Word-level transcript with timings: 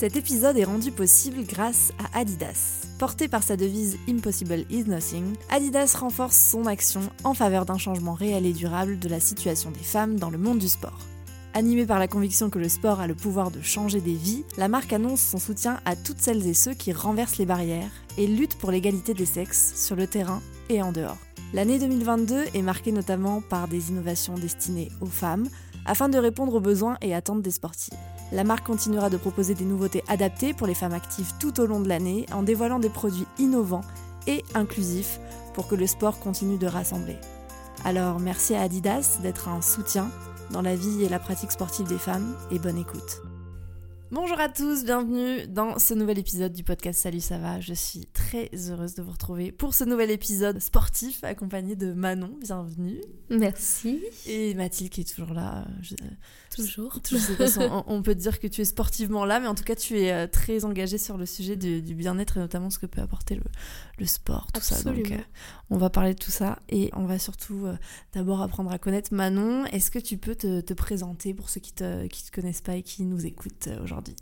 Cet 0.00 0.16
épisode 0.16 0.56
est 0.56 0.64
rendu 0.64 0.92
possible 0.92 1.44
grâce 1.44 1.92
à 1.98 2.20
Adidas. 2.20 2.86
Porté 2.98 3.28
par 3.28 3.42
sa 3.42 3.58
devise 3.58 3.98
Impossible 4.08 4.64
is 4.70 4.84
Nothing, 4.84 5.34
Adidas 5.50 5.94
renforce 6.00 6.38
son 6.38 6.64
action 6.64 7.02
en 7.22 7.34
faveur 7.34 7.66
d'un 7.66 7.76
changement 7.76 8.14
réel 8.14 8.46
et 8.46 8.54
durable 8.54 8.98
de 8.98 9.10
la 9.10 9.20
situation 9.20 9.70
des 9.70 9.84
femmes 9.84 10.18
dans 10.18 10.30
le 10.30 10.38
monde 10.38 10.58
du 10.58 10.70
sport. 10.70 11.00
Animée 11.52 11.84
par 11.84 11.98
la 11.98 12.08
conviction 12.08 12.48
que 12.48 12.58
le 12.58 12.70
sport 12.70 13.00
a 13.00 13.06
le 13.06 13.14
pouvoir 13.14 13.50
de 13.50 13.60
changer 13.60 14.00
des 14.00 14.14
vies, 14.14 14.46
la 14.56 14.68
marque 14.68 14.94
annonce 14.94 15.20
son 15.20 15.36
soutien 15.36 15.80
à 15.84 15.96
toutes 15.96 16.22
celles 16.22 16.46
et 16.46 16.54
ceux 16.54 16.72
qui 16.72 16.94
renversent 16.94 17.36
les 17.36 17.44
barrières 17.44 17.92
et 18.16 18.26
luttent 18.26 18.56
pour 18.56 18.70
l'égalité 18.70 19.12
des 19.12 19.26
sexes 19.26 19.74
sur 19.76 19.96
le 19.96 20.06
terrain 20.06 20.40
et 20.70 20.80
en 20.80 20.92
dehors. 20.92 21.18
L'année 21.52 21.78
2022 21.78 22.44
est 22.54 22.62
marquée 22.62 22.92
notamment 22.92 23.42
par 23.42 23.68
des 23.68 23.90
innovations 23.90 24.32
destinées 24.32 24.88
aux 25.02 25.06
femmes 25.06 25.46
afin 25.84 26.08
de 26.08 26.16
répondre 26.16 26.54
aux 26.54 26.60
besoins 26.60 26.96
et 27.02 27.14
attentes 27.14 27.42
des 27.42 27.50
sportives. 27.50 27.98
La 28.32 28.44
marque 28.44 28.66
continuera 28.66 29.10
de 29.10 29.16
proposer 29.16 29.54
des 29.54 29.64
nouveautés 29.64 30.04
adaptées 30.06 30.54
pour 30.54 30.68
les 30.68 30.74
femmes 30.74 30.92
actives 30.92 31.32
tout 31.40 31.60
au 31.60 31.66
long 31.66 31.80
de 31.80 31.88
l'année 31.88 32.26
en 32.32 32.44
dévoilant 32.44 32.78
des 32.78 32.88
produits 32.88 33.26
innovants 33.38 33.84
et 34.28 34.44
inclusifs 34.54 35.18
pour 35.52 35.66
que 35.66 35.74
le 35.74 35.86
sport 35.86 36.20
continue 36.20 36.58
de 36.58 36.68
rassembler. 36.68 37.16
Alors 37.84 38.20
merci 38.20 38.54
à 38.54 38.62
Adidas 38.62 39.18
d'être 39.20 39.48
un 39.48 39.62
soutien 39.62 40.10
dans 40.52 40.62
la 40.62 40.76
vie 40.76 41.02
et 41.02 41.08
la 41.08 41.18
pratique 41.18 41.50
sportive 41.50 41.88
des 41.88 41.98
femmes 41.98 42.36
et 42.52 42.60
bonne 42.60 42.78
écoute. 42.78 43.22
Bonjour 44.12 44.40
à 44.40 44.48
tous, 44.48 44.84
bienvenue 44.84 45.46
dans 45.46 45.78
ce 45.78 45.94
nouvel 45.94 46.18
épisode 46.18 46.52
du 46.52 46.64
podcast 46.64 47.00
Salut 47.00 47.20
ça 47.20 47.38
va? 47.38 47.60
Je 47.60 47.74
suis 47.74 48.06
très 48.06 48.50
heureuse 48.68 48.96
de 48.96 49.02
vous 49.02 49.12
retrouver 49.12 49.52
pour 49.52 49.72
ce 49.72 49.84
nouvel 49.84 50.10
épisode 50.10 50.58
sportif 50.58 51.22
accompagné 51.22 51.76
de 51.76 51.92
Manon, 51.92 52.36
bienvenue. 52.40 53.00
Merci. 53.28 54.02
Et 54.26 54.54
Mathilde 54.54 54.90
qui 54.90 55.02
est 55.02 55.14
toujours 55.14 55.32
là. 55.32 55.64
Je, 55.80 55.94
toujours. 56.50 56.98
Je 57.08 57.16
sais 57.16 57.36
pas 57.36 57.46
si 57.46 57.58
on, 57.60 57.84
on, 57.86 58.02
peut 58.02 58.14
dire 58.14 58.38
que 58.38 58.46
tu 58.46 58.60
es 58.60 58.64
sportivement 58.64 59.24
là, 59.24 59.40
mais 59.40 59.46
en 59.46 59.54
tout 59.54 59.64
cas 59.64 59.74
tu 59.74 59.98
es 59.98 60.12
euh, 60.12 60.26
très 60.26 60.64
engagée 60.64 60.98
sur 60.98 61.16
le 61.16 61.26
sujet 61.26 61.56
du, 61.56 61.80
du 61.80 61.94
bien-être 61.94 62.36
et 62.36 62.40
notamment 62.40 62.70
ce 62.70 62.78
que 62.78 62.86
peut 62.86 63.00
apporter 63.00 63.36
le, 63.36 63.42
le 63.98 64.06
sport, 64.06 64.48
tout 64.52 64.58
Absolument. 64.58 65.04
ça. 65.04 65.10
Donc 65.10 65.12
euh, 65.12 65.22
on 65.70 65.78
va 65.78 65.90
parler 65.90 66.14
de 66.14 66.18
tout 66.18 66.30
ça 66.30 66.58
et 66.68 66.90
on 66.94 67.06
va 67.06 67.18
surtout 67.18 67.66
euh, 67.66 67.76
d'abord 68.12 68.42
apprendre 68.42 68.70
à 68.70 68.78
connaître 68.78 69.14
Manon. 69.14 69.64
Est-ce 69.66 69.90
que 69.90 69.98
tu 69.98 70.18
peux 70.18 70.34
te, 70.34 70.60
te 70.60 70.74
présenter 70.74 71.32
pour 71.32 71.48
ceux 71.48 71.60
qui 71.60 71.72
te, 71.72 72.06
qui 72.08 72.24
te 72.24 72.32
connaissent 72.32 72.62
pas 72.62 72.76
et 72.76 72.82
qui 72.82 73.04
nous 73.04 73.24
écoutent 73.24 73.68
aujourd'hui? 73.82 74.16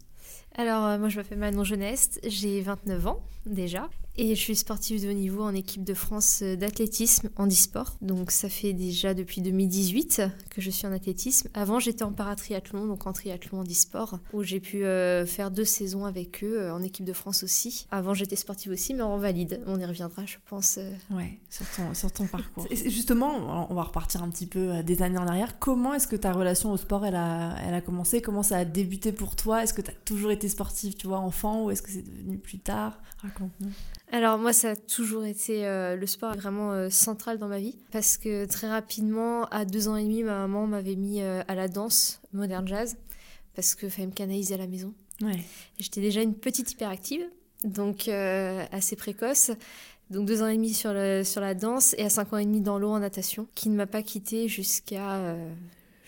Alors, 0.55 0.99
moi, 0.99 1.09
je 1.09 1.19
m'appelle 1.19 1.39
Manon 1.39 1.62
Jeuneste, 1.62 2.21
j'ai 2.27 2.61
29 2.61 3.06
ans 3.06 3.23
déjà, 3.47 3.89
et 4.19 4.35
je 4.35 4.41
suis 4.41 4.57
sportive 4.57 5.03
de 5.03 5.09
haut 5.09 5.15
niveau 5.15 5.45
en 5.45 5.55
équipe 5.55 5.85
de 5.85 5.95
France 5.95 6.41
euh, 6.43 6.57
d'athlétisme 6.57 7.31
en 7.37 7.47
e-sport. 7.47 7.97
Donc, 8.03 8.33
ça 8.33 8.49
fait 8.49 8.73
déjà 8.73 9.15
depuis 9.15 9.41
2018 9.41 10.23
que 10.51 10.61
je 10.61 10.71
suis 10.71 10.87
en 10.87 10.93
athlétisme. 10.93 11.49
Avant, 11.55 11.79
j'étais 11.79 12.03
en 12.03 12.13
paratriathlon, 12.13 12.87
donc 12.87 13.07
en 13.07 13.13
triathlon 13.13 13.61
en 13.61 13.65
e-sport, 13.65 14.19
où 14.33 14.43
j'ai 14.43 14.59
pu 14.59 14.85
euh, 14.85 15.25
faire 15.25 15.53
deux 15.53 15.65
saisons 15.65 16.05
avec 16.05 16.43
eux, 16.43 16.61
euh, 16.61 16.75
en 16.75 16.83
équipe 16.83 17.07
de 17.07 17.13
France 17.13 17.45
aussi. 17.45 17.87
Avant, 17.93 18.13
j'étais 18.13 18.35
sportive 18.37 18.73
aussi, 18.73 18.93
mais 18.93 19.03
en 19.03 19.19
valide. 19.19 19.63
On 19.67 19.79
y 19.79 19.85
reviendra, 19.85 20.27
je 20.27 20.37
pense. 20.47 20.81
Ouais, 21.11 21.39
sur 21.49 21.67
ton, 21.71 21.95
sur 21.95 22.11
ton 22.11 22.27
parcours. 22.27 22.67
Et 22.71 22.91
justement, 22.91 23.69
on 23.71 23.75
va 23.75 23.83
repartir 23.83 24.25
un 24.25 24.31
petit 24.31 24.47
peu 24.47 24.83
des 24.83 25.03
années 25.03 25.19
en 25.19 25.29
arrière. 25.29 25.61
Comment 25.61 25.95
est-ce 25.95 26.09
que 26.09 26.17
ta 26.17 26.33
relation 26.33 26.73
au 26.73 26.77
sport, 26.77 27.07
elle 27.07 27.15
a, 27.15 27.57
elle 27.65 27.75
a 27.75 27.81
commencé? 27.81 28.21
Comment 28.21 28.43
ça 28.43 28.57
a 28.59 28.65
débuté 28.65 29.13
pour 29.13 29.37
toi? 29.37 29.63
Est-ce 29.63 29.75
que 29.75 29.83
tu 29.83 29.93
as 29.93 29.95
toujours 30.05 30.33
été 30.33 30.49
sportive, 30.49 30.97
tu 30.97 31.07
vois, 31.07 31.19
enfant, 31.19 31.65
ou 31.65 31.71
est-ce 31.71 31.83
que 31.83 31.91
c'est 31.91 32.03
devenu 32.03 32.39
plus 32.39 32.59
tard? 32.59 33.01
Raconte-nous. 33.23 33.71
Alors 34.11 34.39
moi, 34.39 34.53
ça 34.53 34.70
a 34.70 34.77
toujours 34.77 35.25
été 35.25 35.67
euh, 35.67 35.95
le 35.95 36.06
sport 36.06 36.34
vraiment 36.34 36.73
euh, 36.73 36.89
central 36.89 37.39
dans 37.39 37.48
ma 37.48 37.59
vie 37.59 37.77
parce 37.92 38.17
que 38.17 38.47
très 38.47 38.69
rapidement, 38.69 39.45
à 39.47 39.65
deux 39.65 39.89
ans 39.89 39.97
et 39.97 40.05
demi, 40.05 40.23
ma 40.23 40.39
maman 40.39 40.67
m'avait 40.67 40.97
mis 40.97 41.20
euh, 41.20 41.42
à 41.47 41.55
la 41.55 41.69
danse 41.69 42.20
moderne 42.33 42.67
jazz 42.67 42.97
parce 43.55 43.75
que 43.75 43.89
fallait 43.89 44.06
me 44.06 44.12
canaliser 44.12 44.55
à 44.55 44.59
la 44.59 44.67
maison. 44.67 44.95
Ouais. 45.20 45.39
J'étais 45.78 46.00
déjà 46.00 46.23
une 46.23 46.34
petite 46.34 46.70
hyperactive, 46.73 47.23
donc 47.65 48.09
euh, 48.09 48.65
assez 48.73 48.97
précoce. 48.97 49.50
Donc 50.11 50.27
deux 50.27 50.43
ans 50.43 50.47
et 50.47 50.55
demi 50.55 50.72
sur, 50.72 50.93
le, 50.95 51.22
sur 51.22 51.41
la 51.41 51.55
danse 51.55 51.95
et 51.98 52.05
à 52.05 52.09
cinq 52.09 52.33
ans 52.33 52.39
et 52.39 52.45
demi 52.45 52.61
dans 52.61 52.78
l'eau 52.78 52.91
en 52.91 53.00
natation, 53.00 53.47
qui 53.54 53.69
ne 53.69 53.77
m'a 53.77 53.87
pas 53.87 54.03
quittée 54.03 54.49
jusqu'à 54.49 55.16
euh, 55.16 55.53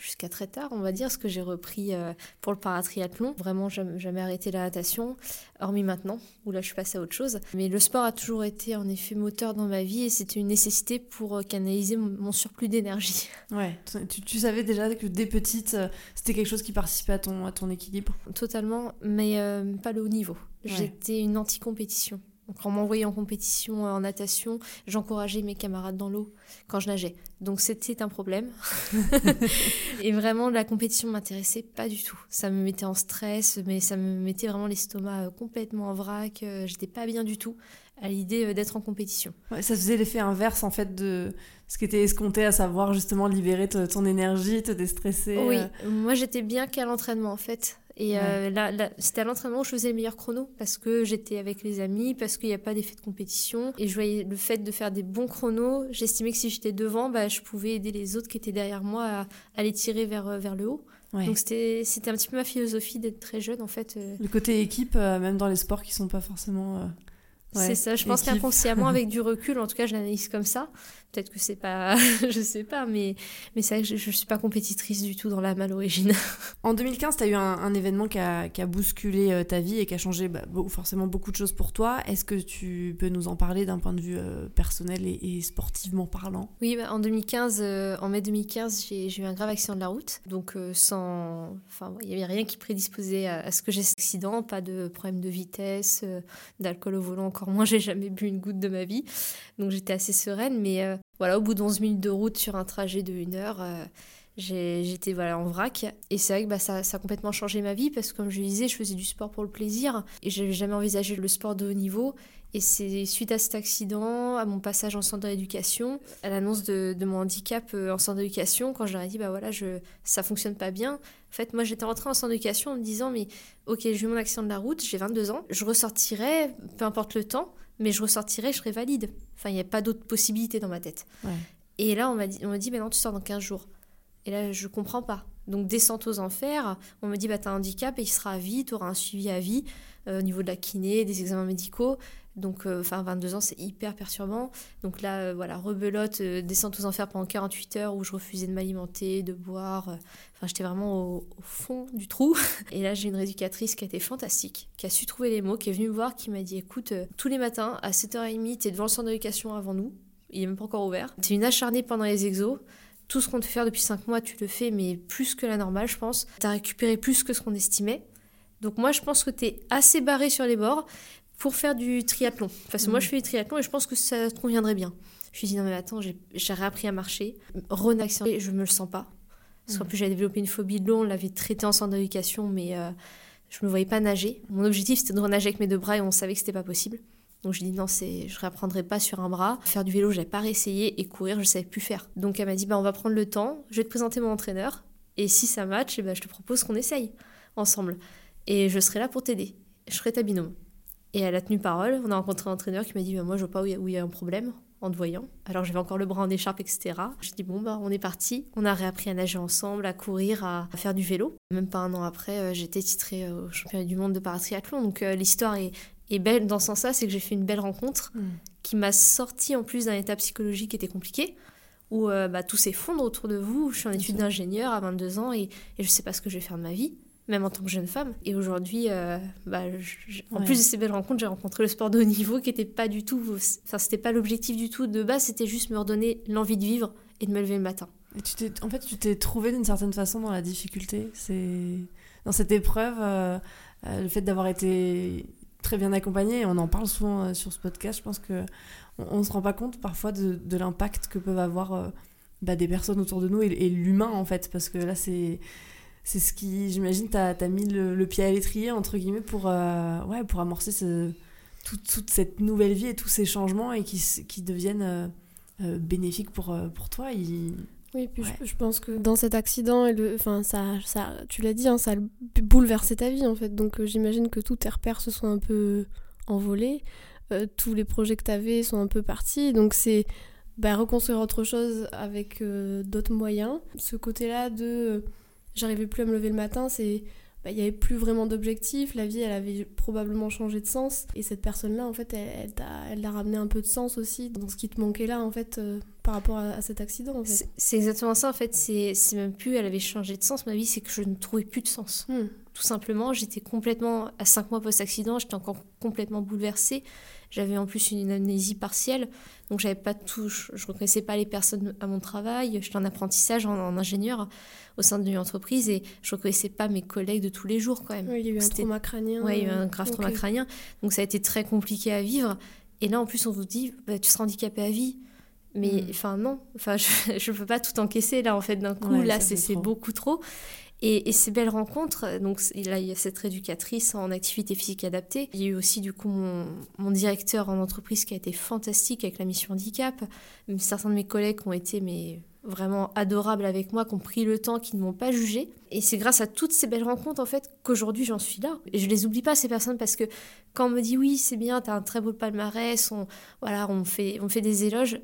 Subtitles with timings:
[0.00, 3.34] jusqu'à très tard, on va dire, parce que j'ai repris euh, pour le paratriathlon.
[3.36, 5.16] Vraiment, jamais, jamais arrêté la natation,
[5.60, 7.40] hormis maintenant, où là je suis passée à autre chose.
[7.54, 10.48] Mais le sport a toujours été en effet moteur dans ma vie et c'était une
[10.48, 13.28] nécessité pour euh, canaliser mon, surplus d'énergie.
[13.50, 13.76] Ouais,
[14.08, 17.46] tu, tu savais déjà que dès petite, euh, c'était quelque chose qui participait à ton,
[17.46, 18.14] à ton équilibre?
[18.34, 20.36] Totalement, mais euh, pas le haut niveau.
[20.64, 20.70] Ouais.
[20.70, 22.20] J'étais une anti-compétition.
[22.50, 26.34] Donc, en m'envoyant en compétition euh, en natation, j'encourageais mes camarades dans l'eau
[26.66, 27.14] quand je nageais.
[27.40, 28.48] Donc c'était un problème.
[30.02, 32.18] et vraiment, la compétition m'intéressait pas du tout.
[32.28, 36.42] Ça me mettait en stress, mais ça me mettait vraiment l'estomac euh, complètement en vrac.
[36.42, 37.56] Euh, J'étais pas bien du tout
[38.02, 39.32] à l'idée d'être en compétition.
[39.52, 41.32] Ouais, ça faisait l'effet inverse en fait de
[41.68, 45.36] ce qui était escompté, à savoir justement libérer ton énergie, te déstresser.
[45.36, 47.78] Oui, moi j'étais bien qu'à l'entraînement en fait.
[48.02, 51.04] Et euh, là, là, c'était à l'entraînement où je faisais les meilleurs chronos parce que
[51.04, 53.74] j'étais avec les amis, parce qu'il n'y a pas d'effet de compétition.
[53.76, 57.10] Et je voyais le fait de faire des bons chronos, j'estimais que si j'étais devant,
[57.10, 60.26] bah, je pouvais aider les autres qui étaient derrière moi à, à les tirer vers,
[60.28, 60.84] euh, vers le haut.
[61.12, 61.26] Ouais.
[61.26, 63.96] Donc c'était, un petit peu ma philosophie d'être très jeune en fait.
[63.98, 66.78] euh, Le côté équipe, euh, même dans les sports qui sont pas forcément.
[66.78, 66.84] euh,
[67.54, 70.44] ouais, c'est ça, je pense qu'inconsciemment, avec du recul, en tout cas, je l'analyse comme
[70.44, 70.70] ça.
[71.12, 71.96] Peut-être que c'est pas,
[72.30, 73.16] je sais pas, mais,
[73.56, 76.12] mais c'est vrai que je, je suis pas compétitrice du tout dans l'âme à l'origine.
[76.62, 79.60] En 2015, tu as eu un, un événement qui a, qui a bousculé euh, ta
[79.60, 81.98] vie et qui a changé bah, forcément beaucoup de choses pour toi.
[82.06, 85.40] Est-ce que tu peux nous en parler d'un point de vue euh, personnel et, et
[85.40, 86.50] sportivement parlant?
[86.60, 89.88] Oui, bah, en 2015, euh, en mai 2015, j'ai eu un grave accident de la
[89.88, 90.20] route.
[90.26, 91.56] Donc, euh, sans.
[91.68, 94.42] Enfin, il n'y avait rien qui prédisposait à, à ce que j'ai cet accident.
[94.42, 96.04] Pas de problème de vitesse,
[96.60, 97.64] d'alcool au volant, moins.
[97.64, 99.04] J'ai jamais bu une goutte de ma vie.
[99.58, 100.60] Donc, j'étais assez sereine.
[100.60, 103.34] Mais euh, voilà, au bout de 11 minutes de route sur un trajet de 1
[103.34, 103.60] heure.
[104.36, 107.74] J'étais voilà, en vrac et c'est vrai que bah, ça, ça a complètement changé ma
[107.74, 110.52] vie parce que comme je disais, je faisais du sport pour le plaisir et j'avais
[110.52, 112.14] jamais envisagé le sport de haut niveau
[112.52, 116.96] et c'est suite à cet accident, à mon passage en centre d'éducation, à l'annonce de,
[116.98, 119.78] de mon handicap euh, en centre d'éducation, quand je leur ai dit, bah voilà, je,
[120.02, 120.94] ça fonctionne pas bien.
[120.94, 123.28] En fait, moi, j'étais rentrée en centre d'éducation en me disant, mais
[123.66, 127.14] ok, j'ai eu mon accident de la route, j'ai 22 ans, je ressortirai, peu importe
[127.14, 129.10] le temps, mais je ressortirai, je serai valide.
[129.36, 131.06] Enfin, il n'y a pas d'autre possibilité dans ma tête.
[131.22, 131.30] Ouais.
[131.78, 133.68] Et là, on m'a dit, on dit, bah non, tu sors dans 15 jours.
[134.26, 135.24] Et là, je comprends pas.
[135.46, 138.38] Donc, descente aux enfers, on me dit, bah t'as un handicap et il sera à
[138.38, 139.64] vie, tu auras un suivi à vie
[140.06, 141.96] euh, au niveau de la kiné, des examens médicaux.
[142.36, 144.52] Donc, euh, enfin, 22 ans, c'est hyper perturbant.
[144.82, 148.52] Donc là, euh, voilà, rebelote, descente aux enfers pendant 48 heures où je refusais de
[148.52, 149.88] m'alimenter, de boire.
[149.88, 152.36] Enfin, j'étais vraiment au, fond du trou.
[152.70, 155.56] Et là, j'ai une rééducatrice qui a été fantastique, qui a su trouver les mots,
[155.56, 158.70] qui est venue me voir, qui m'a dit écoute, tous les matins, à 7h30, t'es
[158.70, 159.92] devant le centre d'éducation avant nous.
[160.30, 161.14] Il est même pas encore ouvert.
[161.20, 162.58] T'es une acharnée pendant les exos.
[163.10, 165.44] Tout ce qu'on te fait faire depuis 5 mois, tu le fais, mais plus que
[165.44, 166.28] la normale, je pense.
[166.38, 168.04] T'as récupéré plus que ce qu'on estimait.
[168.60, 170.86] Donc moi, je pense que tu es assez barré sur les bords
[171.36, 172.48] pour faire du triathlon.
[172.70, 173.02] Parce que moi, mm.
[173.02, 174.94] je fais du triathlon et je pense que ça te conviendrait bien.
[175.32, 177.36] Je me suis dit, non mais attends, j'ai réappris à marcher.
[177.68, 179.10] Renaction, je me le sens pas.
[179.66, 179.88] Parce qu'en mm.
[179.88, 182.92] plus, j'avais développé une phobie de l'eau, on l'avait traité en centre d'éducation, mais euh,
[183.48, 184.40] je me voyais pas nager.
[184.50, 186.62] Mon objectif, c'était de renager avec mes deux bras et on savait que c'était pas
[186.62, 186.98] possible.
[187.42, 189.58] Donc je dis non, c'est, je réapprendrai pas sur un bras.
[189.62, 192.08] Faire du vélo, j'avais pas réessayé et courir, je savais plus faire.
[192.16, 194.30] Donc elle m'a dit bah on va prendre le temps, je vais te présenter mon
[194.30, 194.84] entraîneur
[195.16, 197.12] et si ça match, eh ben, je te propose qu'on essaye
[197.56, 197.98] ensemble
[198.46, 199.54] et je serai là pour t'aider.
[199.88, 200.54] Je serai ta binôme.
[201.12, 202.00] Et elle a tenu parole.
[202.04, 203.92] On a rencontré un entraîneur qui m'a dit bah, moi je vois pas où il
[203.92, 205.28] y, a un problème en te voyant.
[205.44, 206.94] Alors j'avais encore le bras en écharpe, etc.
[207.20, 208.46] Je dis bon bah on est parti.
[208.56, 211.36] On a réappris à nager ensemble, à courir, à, faire du vélo.
[211.50, 214.82] Même pas un an après, euh, j'étais titrée au championnat du monde de paratriathlon.
[214.82, 215.72] Donc euh, l'histoire est,
[216.10, 218.20] et belle dans ce sens-là, c'est que j'ai fait une belle rencontre mm.
[218.62, 221.36] qui m'a sorti en plus d'un état psychologique qui était compliqué,
[221.90, 223.70] où euh, bah, tout s'effondre autour de vous.
[223.72, 225.48] Je suis en études d'ingénieur à 22 ans et, et
[225.78, 226.94] je ne sais pas ce que je vais faire de ma vie,
[227.28, 228.12] même en tant que jeune femme.
[228.24, 229.62] Et aujourd'hui, euh, bah,
[230.32, 232.64] en plus de ces belles rencontres, j'ai rencontré le sport de haut niveau qui n'était
[232.64, 233.22] pas du tout,
[233.64, 236.92] enfin, c'était pas l'objectif du tout de base, c'était juste me redonner l'envie de vivre
[237.20, 237.88] et de me lever le matin.
[238.18, 241.10] Et tu t'es, en fait, tu t'es trouvé d'une certaine façon dans la difficulté.
[241.14, 241.78] C'est
[242.24, 243.38] dans cette épreuve, euh,
[243.84, 245.26] le fait d'avoir été
[245.62, 246.44] très bien accompagné.
[246.44, 247.98] on en parle souvent euh, sur ce podcast.
[247.98, 248.44] Je pense que
[248.98, 251.88] on, ne se rend pas compte parfois de, l'impact que peuvent avoir euh,
[252.42, 254.50] bah, des personnes autour de nous et, l'humain en fait.
[254.50, 255.38] Parce que là, c'est
[256.04, 260.24] ce qui, j'imagine, t'as as mis le, pied à l'étrier entre guillemets pour euh, ouais
[260.24, 261.12] pour amorcer ce,
[261.64, 265.10] toute cette nouvelle vie et tous ces changements et qui, qui deviennent
[265.58, 267.12] bénéfiques pour pour toi.
[267.94, 271.54] Oui, puis je, pense que dans cet accident, et le, enfin, ça, ça, tu l'as
[271.54, 271.96] dit, hein, ça a
[272.40, 273.54] bouleversé ta vie en fait.
[273.54, 275.86] Donc euh, j'imagine que tous tes repères se sont un peu
[276.28, 276.84] envolés,
[277.32, 279.52] euh, tous les projets que tu avais sont un peu partis.
[279.52, 280.06] Donc c'est
[280.56, 283.58] bah, reconstruire autre chose avec euh, d'autres moyens.
[283.76, 285.04] Ce côté-là de
[285.54, 287.02] j'arrivais plus à me lever le matin, c'est
[287.44, 291.06] bah, il n'y avait plus vraiment d'objectif, la vie elle avait probablement changé de sens
[291.14, 292.52] et cette personne-là en fait elle,
[292.90, 295.30] elle t'a ramené un peu de sens aussi dans ce qui te manquait là en
[295.30, 297.48] fait euh, par rapport à, cet accident en fait.
[297.56, 300.66] C'est exactement ça en fait, c'est même plus elle avait changé de sens ma vie,
[300.66, 302.06] c'est que je ne trouvais plus de sens.
[302.08, 302.26] Hmm.
[302.52, 306.82] Tout simplement, j'étais complètement à 5 mois post-accident, j'étais encore complètement bouleversée.
[307.30, 309.08] J'avais en plus une amnésie partielle,
[309.50, 312.58] donc j'avais pas tout, je, ne reconnaissais pas les personnes à mon travail.
[312.60, 314.28] J'étais en apprentissage en, ingénieur
[314.76, 317.94] au sein d'une entreprise et je reconnaissais pas mes collègues de tous les jours quand
[317.94, 318.10] même.
[318.16, 319.22] il y a eu un trauma crânien.
[319.24, 320.46] Oui, il y a eu un grave trauma crânien,
[320.82, 322.36] donc ça a été très compliqué à vivre.
[322.80, 324.98] Et là, en plus, on vous dit, bah, tu seras handicapé à vie.
[325.54, 325.90] Mais hmm.
[325.90, 329.02] enfin non, enfin je ne peux pas tout encaisser là en fait d'un coup.
[329.02, 330.20] là, c'est beaucoup trop.
[330.82, 335.28] Et, ces belles rencontres, donc là, il y a cette rééducatrice en activité physique adaptée.
[335.34, 339.04] Il y a eu aussi du coup mon, directeur en entreprise qui a été fantastique
[339.04, 339.94] avec la mission handicap.
[340.58, 344.38] Certains de mes collègues ont été mais vraiment adorables avec moi, qui ont pris le
[344.38, 345.50] temps, qui ne m'ont pas jugé.
[345.70, 348.58] Et c'est grâce à toutes ces belles rencontres en fait qu'aujourd'hui j'en suis là.
[348.72, 350.04] Et je les oublie pas ces personnes parce que
[350.54, 352.92] quand on me dit oui c'est bien, tu as un très beau palmarès,
[353.42, 355.00] voilà on fait on fait des éloges.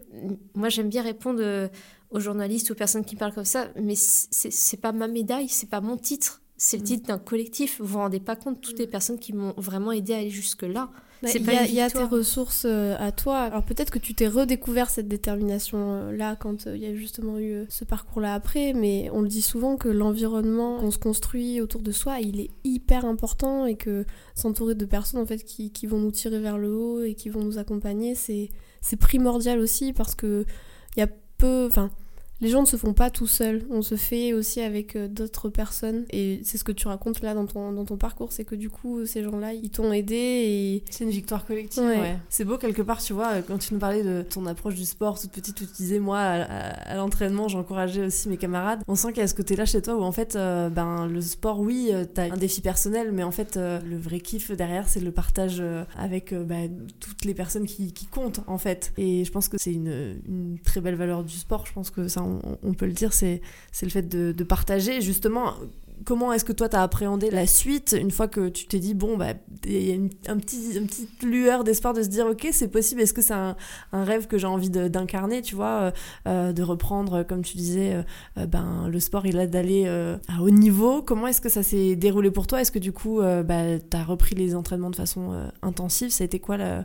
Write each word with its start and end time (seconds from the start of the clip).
Moi 0.55 0.71
j'aime 0.71 0.89
bien 0.89 1.03
répondre 1.03 1.69
aux 2.11 2.21
journalistes, 2.21 2.71
aux 2.71 2.75
personnes 2.75 3.05
qui 3.05 3.17
parlent 3.17 3.35
comme 3.35 3.45
ça, 3.45 3.69
mais 3.81 3.95
c'est 3.97 4.81
pas 4.81 4.93
ma 4.93 5.09
médaille, 5.09 5.49
c'est 5.49 5.69
pas 5.69 5.81
mon 5.81 5.97
titre, 5.97 6.41
c'est 6.57 6.77
le 6.77 6.83
mm. 6.83 6.87
titre 6.87 7.07
d'un 7.09 7.19
collectif. 7.19 7.81
Vous 7.81 7.87
vous 7.87 7.99
rendez 7.99 8.21
pas 8.21 8.37
compte 8.37 8.61
toutes 8.61 8.79
les 8.79 8.87
personnes 8.87 9.19
qui 9.19 9.33
m'ont 9.33 9.55
vraiment 9.57 9.93
aidé 9.93 10.15
à 10.15 10.19
aller 10.19 10.31
jusque 10.31 10.63
là. 10.63 10.91
Bah, 11.23 11.31
il 11.35 11.73
y, 11.73 11.77
y, 11.77 11.81
a 11.81 11.89
tes 11.89 12.05
ressources 12.05 12.67
euh, 12.67 12.95
à 12.99 13.11
toi. 13.11 13.39
Alors 13.39 13.63
peut-être 13.63 13.91
que 13.91 13.99
tu 13.99 14.15
t'es 14.15 14.29
redécouvert 14.29 14.91
cette 14.91 15.09
détermination 15.09 15.79
euh, 15.79 16.13
là 16.13 16.37
quand 16.37 16.67
euh, 16.67 16.77
il 16.77 16.83
y 16.83 16.87
a 16.87 16.95
justement 16.95 17.39
eu 17.39 17.65
ce 17.71 17.85
parcours 17.85 18.21
là 18.21 18.35
après, 18.35 18.75
mais 18.75 19.09
on 19.13 19.23
le 19.23 19.29
dit 19.29 19.41
souvent 19.41 19.77
que 19.79 19.89
l'environnement 19.89 20.79
qu'on 20.79 20.91
se 20.91 20.99
construit 20.99 21.63
autour 21.63 21.81
de 21.81 21.91
soi, 21.91 22.21
il 22.21 22.41
est 22.41 22.51
hyper 22.65 23.07
important 23.07 23.65
et 23.65 23.77
que 23.77 24.05
s'entourer 24.35 24.75
de 24.75 24.85
personnes 24.85 25.21
en 25.21 25.27
fait 25.27 25.43
qui, 25.43 25.71
qui, 25.71 25.87
vont 25.87 25.99
nous 25.99 26.11
tirer 26.13 26.39
vers 26.39 26.59
le 26.59 26.75
haut 26.75 27.03
et 27.03 27.15
qui 27.15 27.31
vont 27.31 27.43
nous 27.43 27.59
accompagner, 27.59 28.15
c'est 28.15 28.51
c'est 28.83 28.97
primordial 28.97 29.59
aussi 29.59 29.95
parce 29.95 30.15
que 30.15 30.45
il 30.97 31.01
y 31.01 31.03
a 31.03 31.09
peu, 31.39 31.67
enfin 31.69 31.91
les 32.41 32.49
gens 32.49 32.61
ne 32.61 32.67
se 32.67 32.77
font 32.77 32.93
pas 32.93 33.11
tout 33.11 33.27
seuls, 33.27 33.65
on 33.71 33.83
se 33.83 33.97
fait 33.97 34.33
aussi 34.33 34.61
avec 34.61 34.95
euh, 34.95 35.09
d'autres 35.09 35.49
personnes. 35.49 36.05
Et 36.11 36.41
c'est 36.45 36.59
ce 36.59 36.65
que 36.65 36.73
tu 36.73 36.87
racontes 36.87 37.23
là 37.23 37.35
dans 37.35 37.47
ton, 37.47 37.73
dans 37.73 37.85
ton 37.85 37.97
parcours, 37.97 38.33
c'est 38.33 38.45
que 38.45 38.55
du 38.55 38.69
coup, 38.69 39.07
ces 39.07 39.23
gens-là, 39.23 39.55
ils 39.55 39.71
t'ont 39.71 39.93
aidé 39.93 40.15
et... 40.15 40.85
C'est 40.91 41.05
une 41.05 41.11
victoire 41.11 41.47
collective, 41.47 41.83
ouais. 41.83 42.19
C'est 42.29 42.45
beau 42.45 42.59
quelque 42.59 42.83
part, 42.83 43.03
tu 43.03 43.13
vois, 43.13 43.41
quand 43.43 43.59
tu 43.59 43.73
nous 43.73 43.81
parlais 43.81 44.03
de 44.03 44.23
ton 44.23 44.47
approche 44.47 44.75
du 44.75 44.85
sport 44.85 45.19
toute 45.19 45.31
petite, 45.31 45.57
tu 45.57 45.65
disais, 45.65 45.99
moi, 45.99 46.19
à, 46.19 46.95
l'entraînement, 46.97 47.49
j'encourageais 47.49 48.07
aussi 48.07 48.29
mes 48.29 48.37
camarades. 48.37 48.83
On 48.87 48.97
sent 48.97 49.09
qu'il 49.09 49.23
y 49.23 49.25
a 49.25 49.29
ce 49.29 49.35
côté-là 49.35 49.65
chez 49.65 49.81
toi 49.81 49.97
où 49.97 50.03
en 50.03 50.13
fait, 50.13 50.37
euh, 50.37 50.69
ben, 50.69 51.07
le 51.07 51.21
sport, 51.21 51.61
oui, 51.61 51.91
euh, 51.93 52.05
t'as 52.05 52.33
un 52.33 52.37
défi 52.37 52.61
personnel, 52.61 53.13
mais 53.13 53.23
en 53.23 53.31
fait, 53.31 53.57
le 53.57 53.97
vrai 53.97 54.21
kiff 54.21 54.51
derrière, 54.51 54.89
c'est 54.89 55.01
le 55.01 55.13
partage 55.13 55.63
avec 55.97 56.35
ben, 56.35 56.71
toutes 57.01 57.25
les 57.25 57.35
personnes 57.35 57.67
qui, 57.67 57.93
qui, 57.93 58.07
comptent, 58.07 58.41
en 58.47 58.59
fait. 58.59 58.93
Et 58.99 59.25
je 59.25 59.33
pense 59.33 59.49
que 59.49 59.57
c'est 59.59 59.73
une, 59.73 60.21
une 60.29 60.59
très 60.63 60.81
belle 60.81 60.97
valeur 60.97 61.25
du 61.25 61.35
sport. 61.35 61.67
Je 61.67 61.73
pense 61.73 61.91
que 61.91 62.09
ça 62.09 62.26
on, 62.63 62.75
peut 62.75 62.87
le 62.87 62.93
dire, 62.93 63.13
c'est 63.13 63.41
le 63.83 63.89
fait 63.89 64.09
de, 64.09 64.45
partager. 64.45 65.01
Justement, 65.01 65.55
comment 66.05 66.33
est-ce 66.33 66.45
que 66.45 66.53
toi, 66.53 66.69
tu 66.69 66.77
as 66.77 66.83
appréhendé 66.83 67.31
la 67.31 67.47
suite 67.47 67.97
une 67.99 68.11
fois 68.11 68.29
que 68.29 68.49
tu 68.49 68.67
t'es 68.67 68.79
dit, 68.79 68.95
bon, 68.95 69.17
bah, 69.17 69.35
il 69.65 69.83
y 69.83 69.91
a 69.91 69.95
une, 69.95 70.11
un 70.29 70.37
petit, 70.37 70.77
une 70.77 70.87
petite 70.87 71.23
lueur 71.23 71.65
d'espoir 71.65 71.95
de 71.95 72.03
se 72.03 72.09
dire, 72.09 72.27
ok, 72.27 72.49
c'est 72.53 72.69
possible, 72.69 73.01
est-ce 73.01 73.15
que 73.15 73.23
c'est 73.23 73.35
un, 73.35 73.57
rêve 73.93 74.27
que 74.27 74.39
j'ai 74.39 74.47
envie 74.47 74.71
d'incarner, 74.71 75.43
tu 75.43 75.55
vois, 75.55 75.67
euh, 75.67 75.91
euh, 76.29 76.53
de 76.53 76.63
reprendre, 76.63 77.23
comme 77.23 77.43
tu 77.43 77.57
disais, 77.57 78.05
euh, 78.37 78.47
ben, 78.47 78.89
le 78.89 79.01
sport, 79.01 79.27
il 79.27 79.39
a 79.39 79.47
d'aller 79.47 79.87
à 79.87 80.43
haut 80.43 80.51
niveau. 80.51 81.03
Comment 81.03 81.27
est-ce 81.27 81.41
que 81.41 81.49
ça 81.49 81.63
s'est 81.63 81.97
déroulé 81.97 82.31
pour 82.31 82.47
toi? 82.47 82.61
Est-ce 82.61 82.73
que 82.73 82.79
du 82.79 82.93
coup, 82.93 83.21
bah, 83.21 83.79
tu 83.79 83.97
as 83.97 84.05
repris 84.05 84.35
les 84.35 84.55
entraînements 84.55 84.91
de 84.91 84.97
façon 84.97 85.51
intensive? 85.63 86.11
Ça 86.11 86.25
a 86.25 86.27
été 86.27 86.39
quoi 86.39 86.57
la 86.57 86.67
euh, 86.67 86.83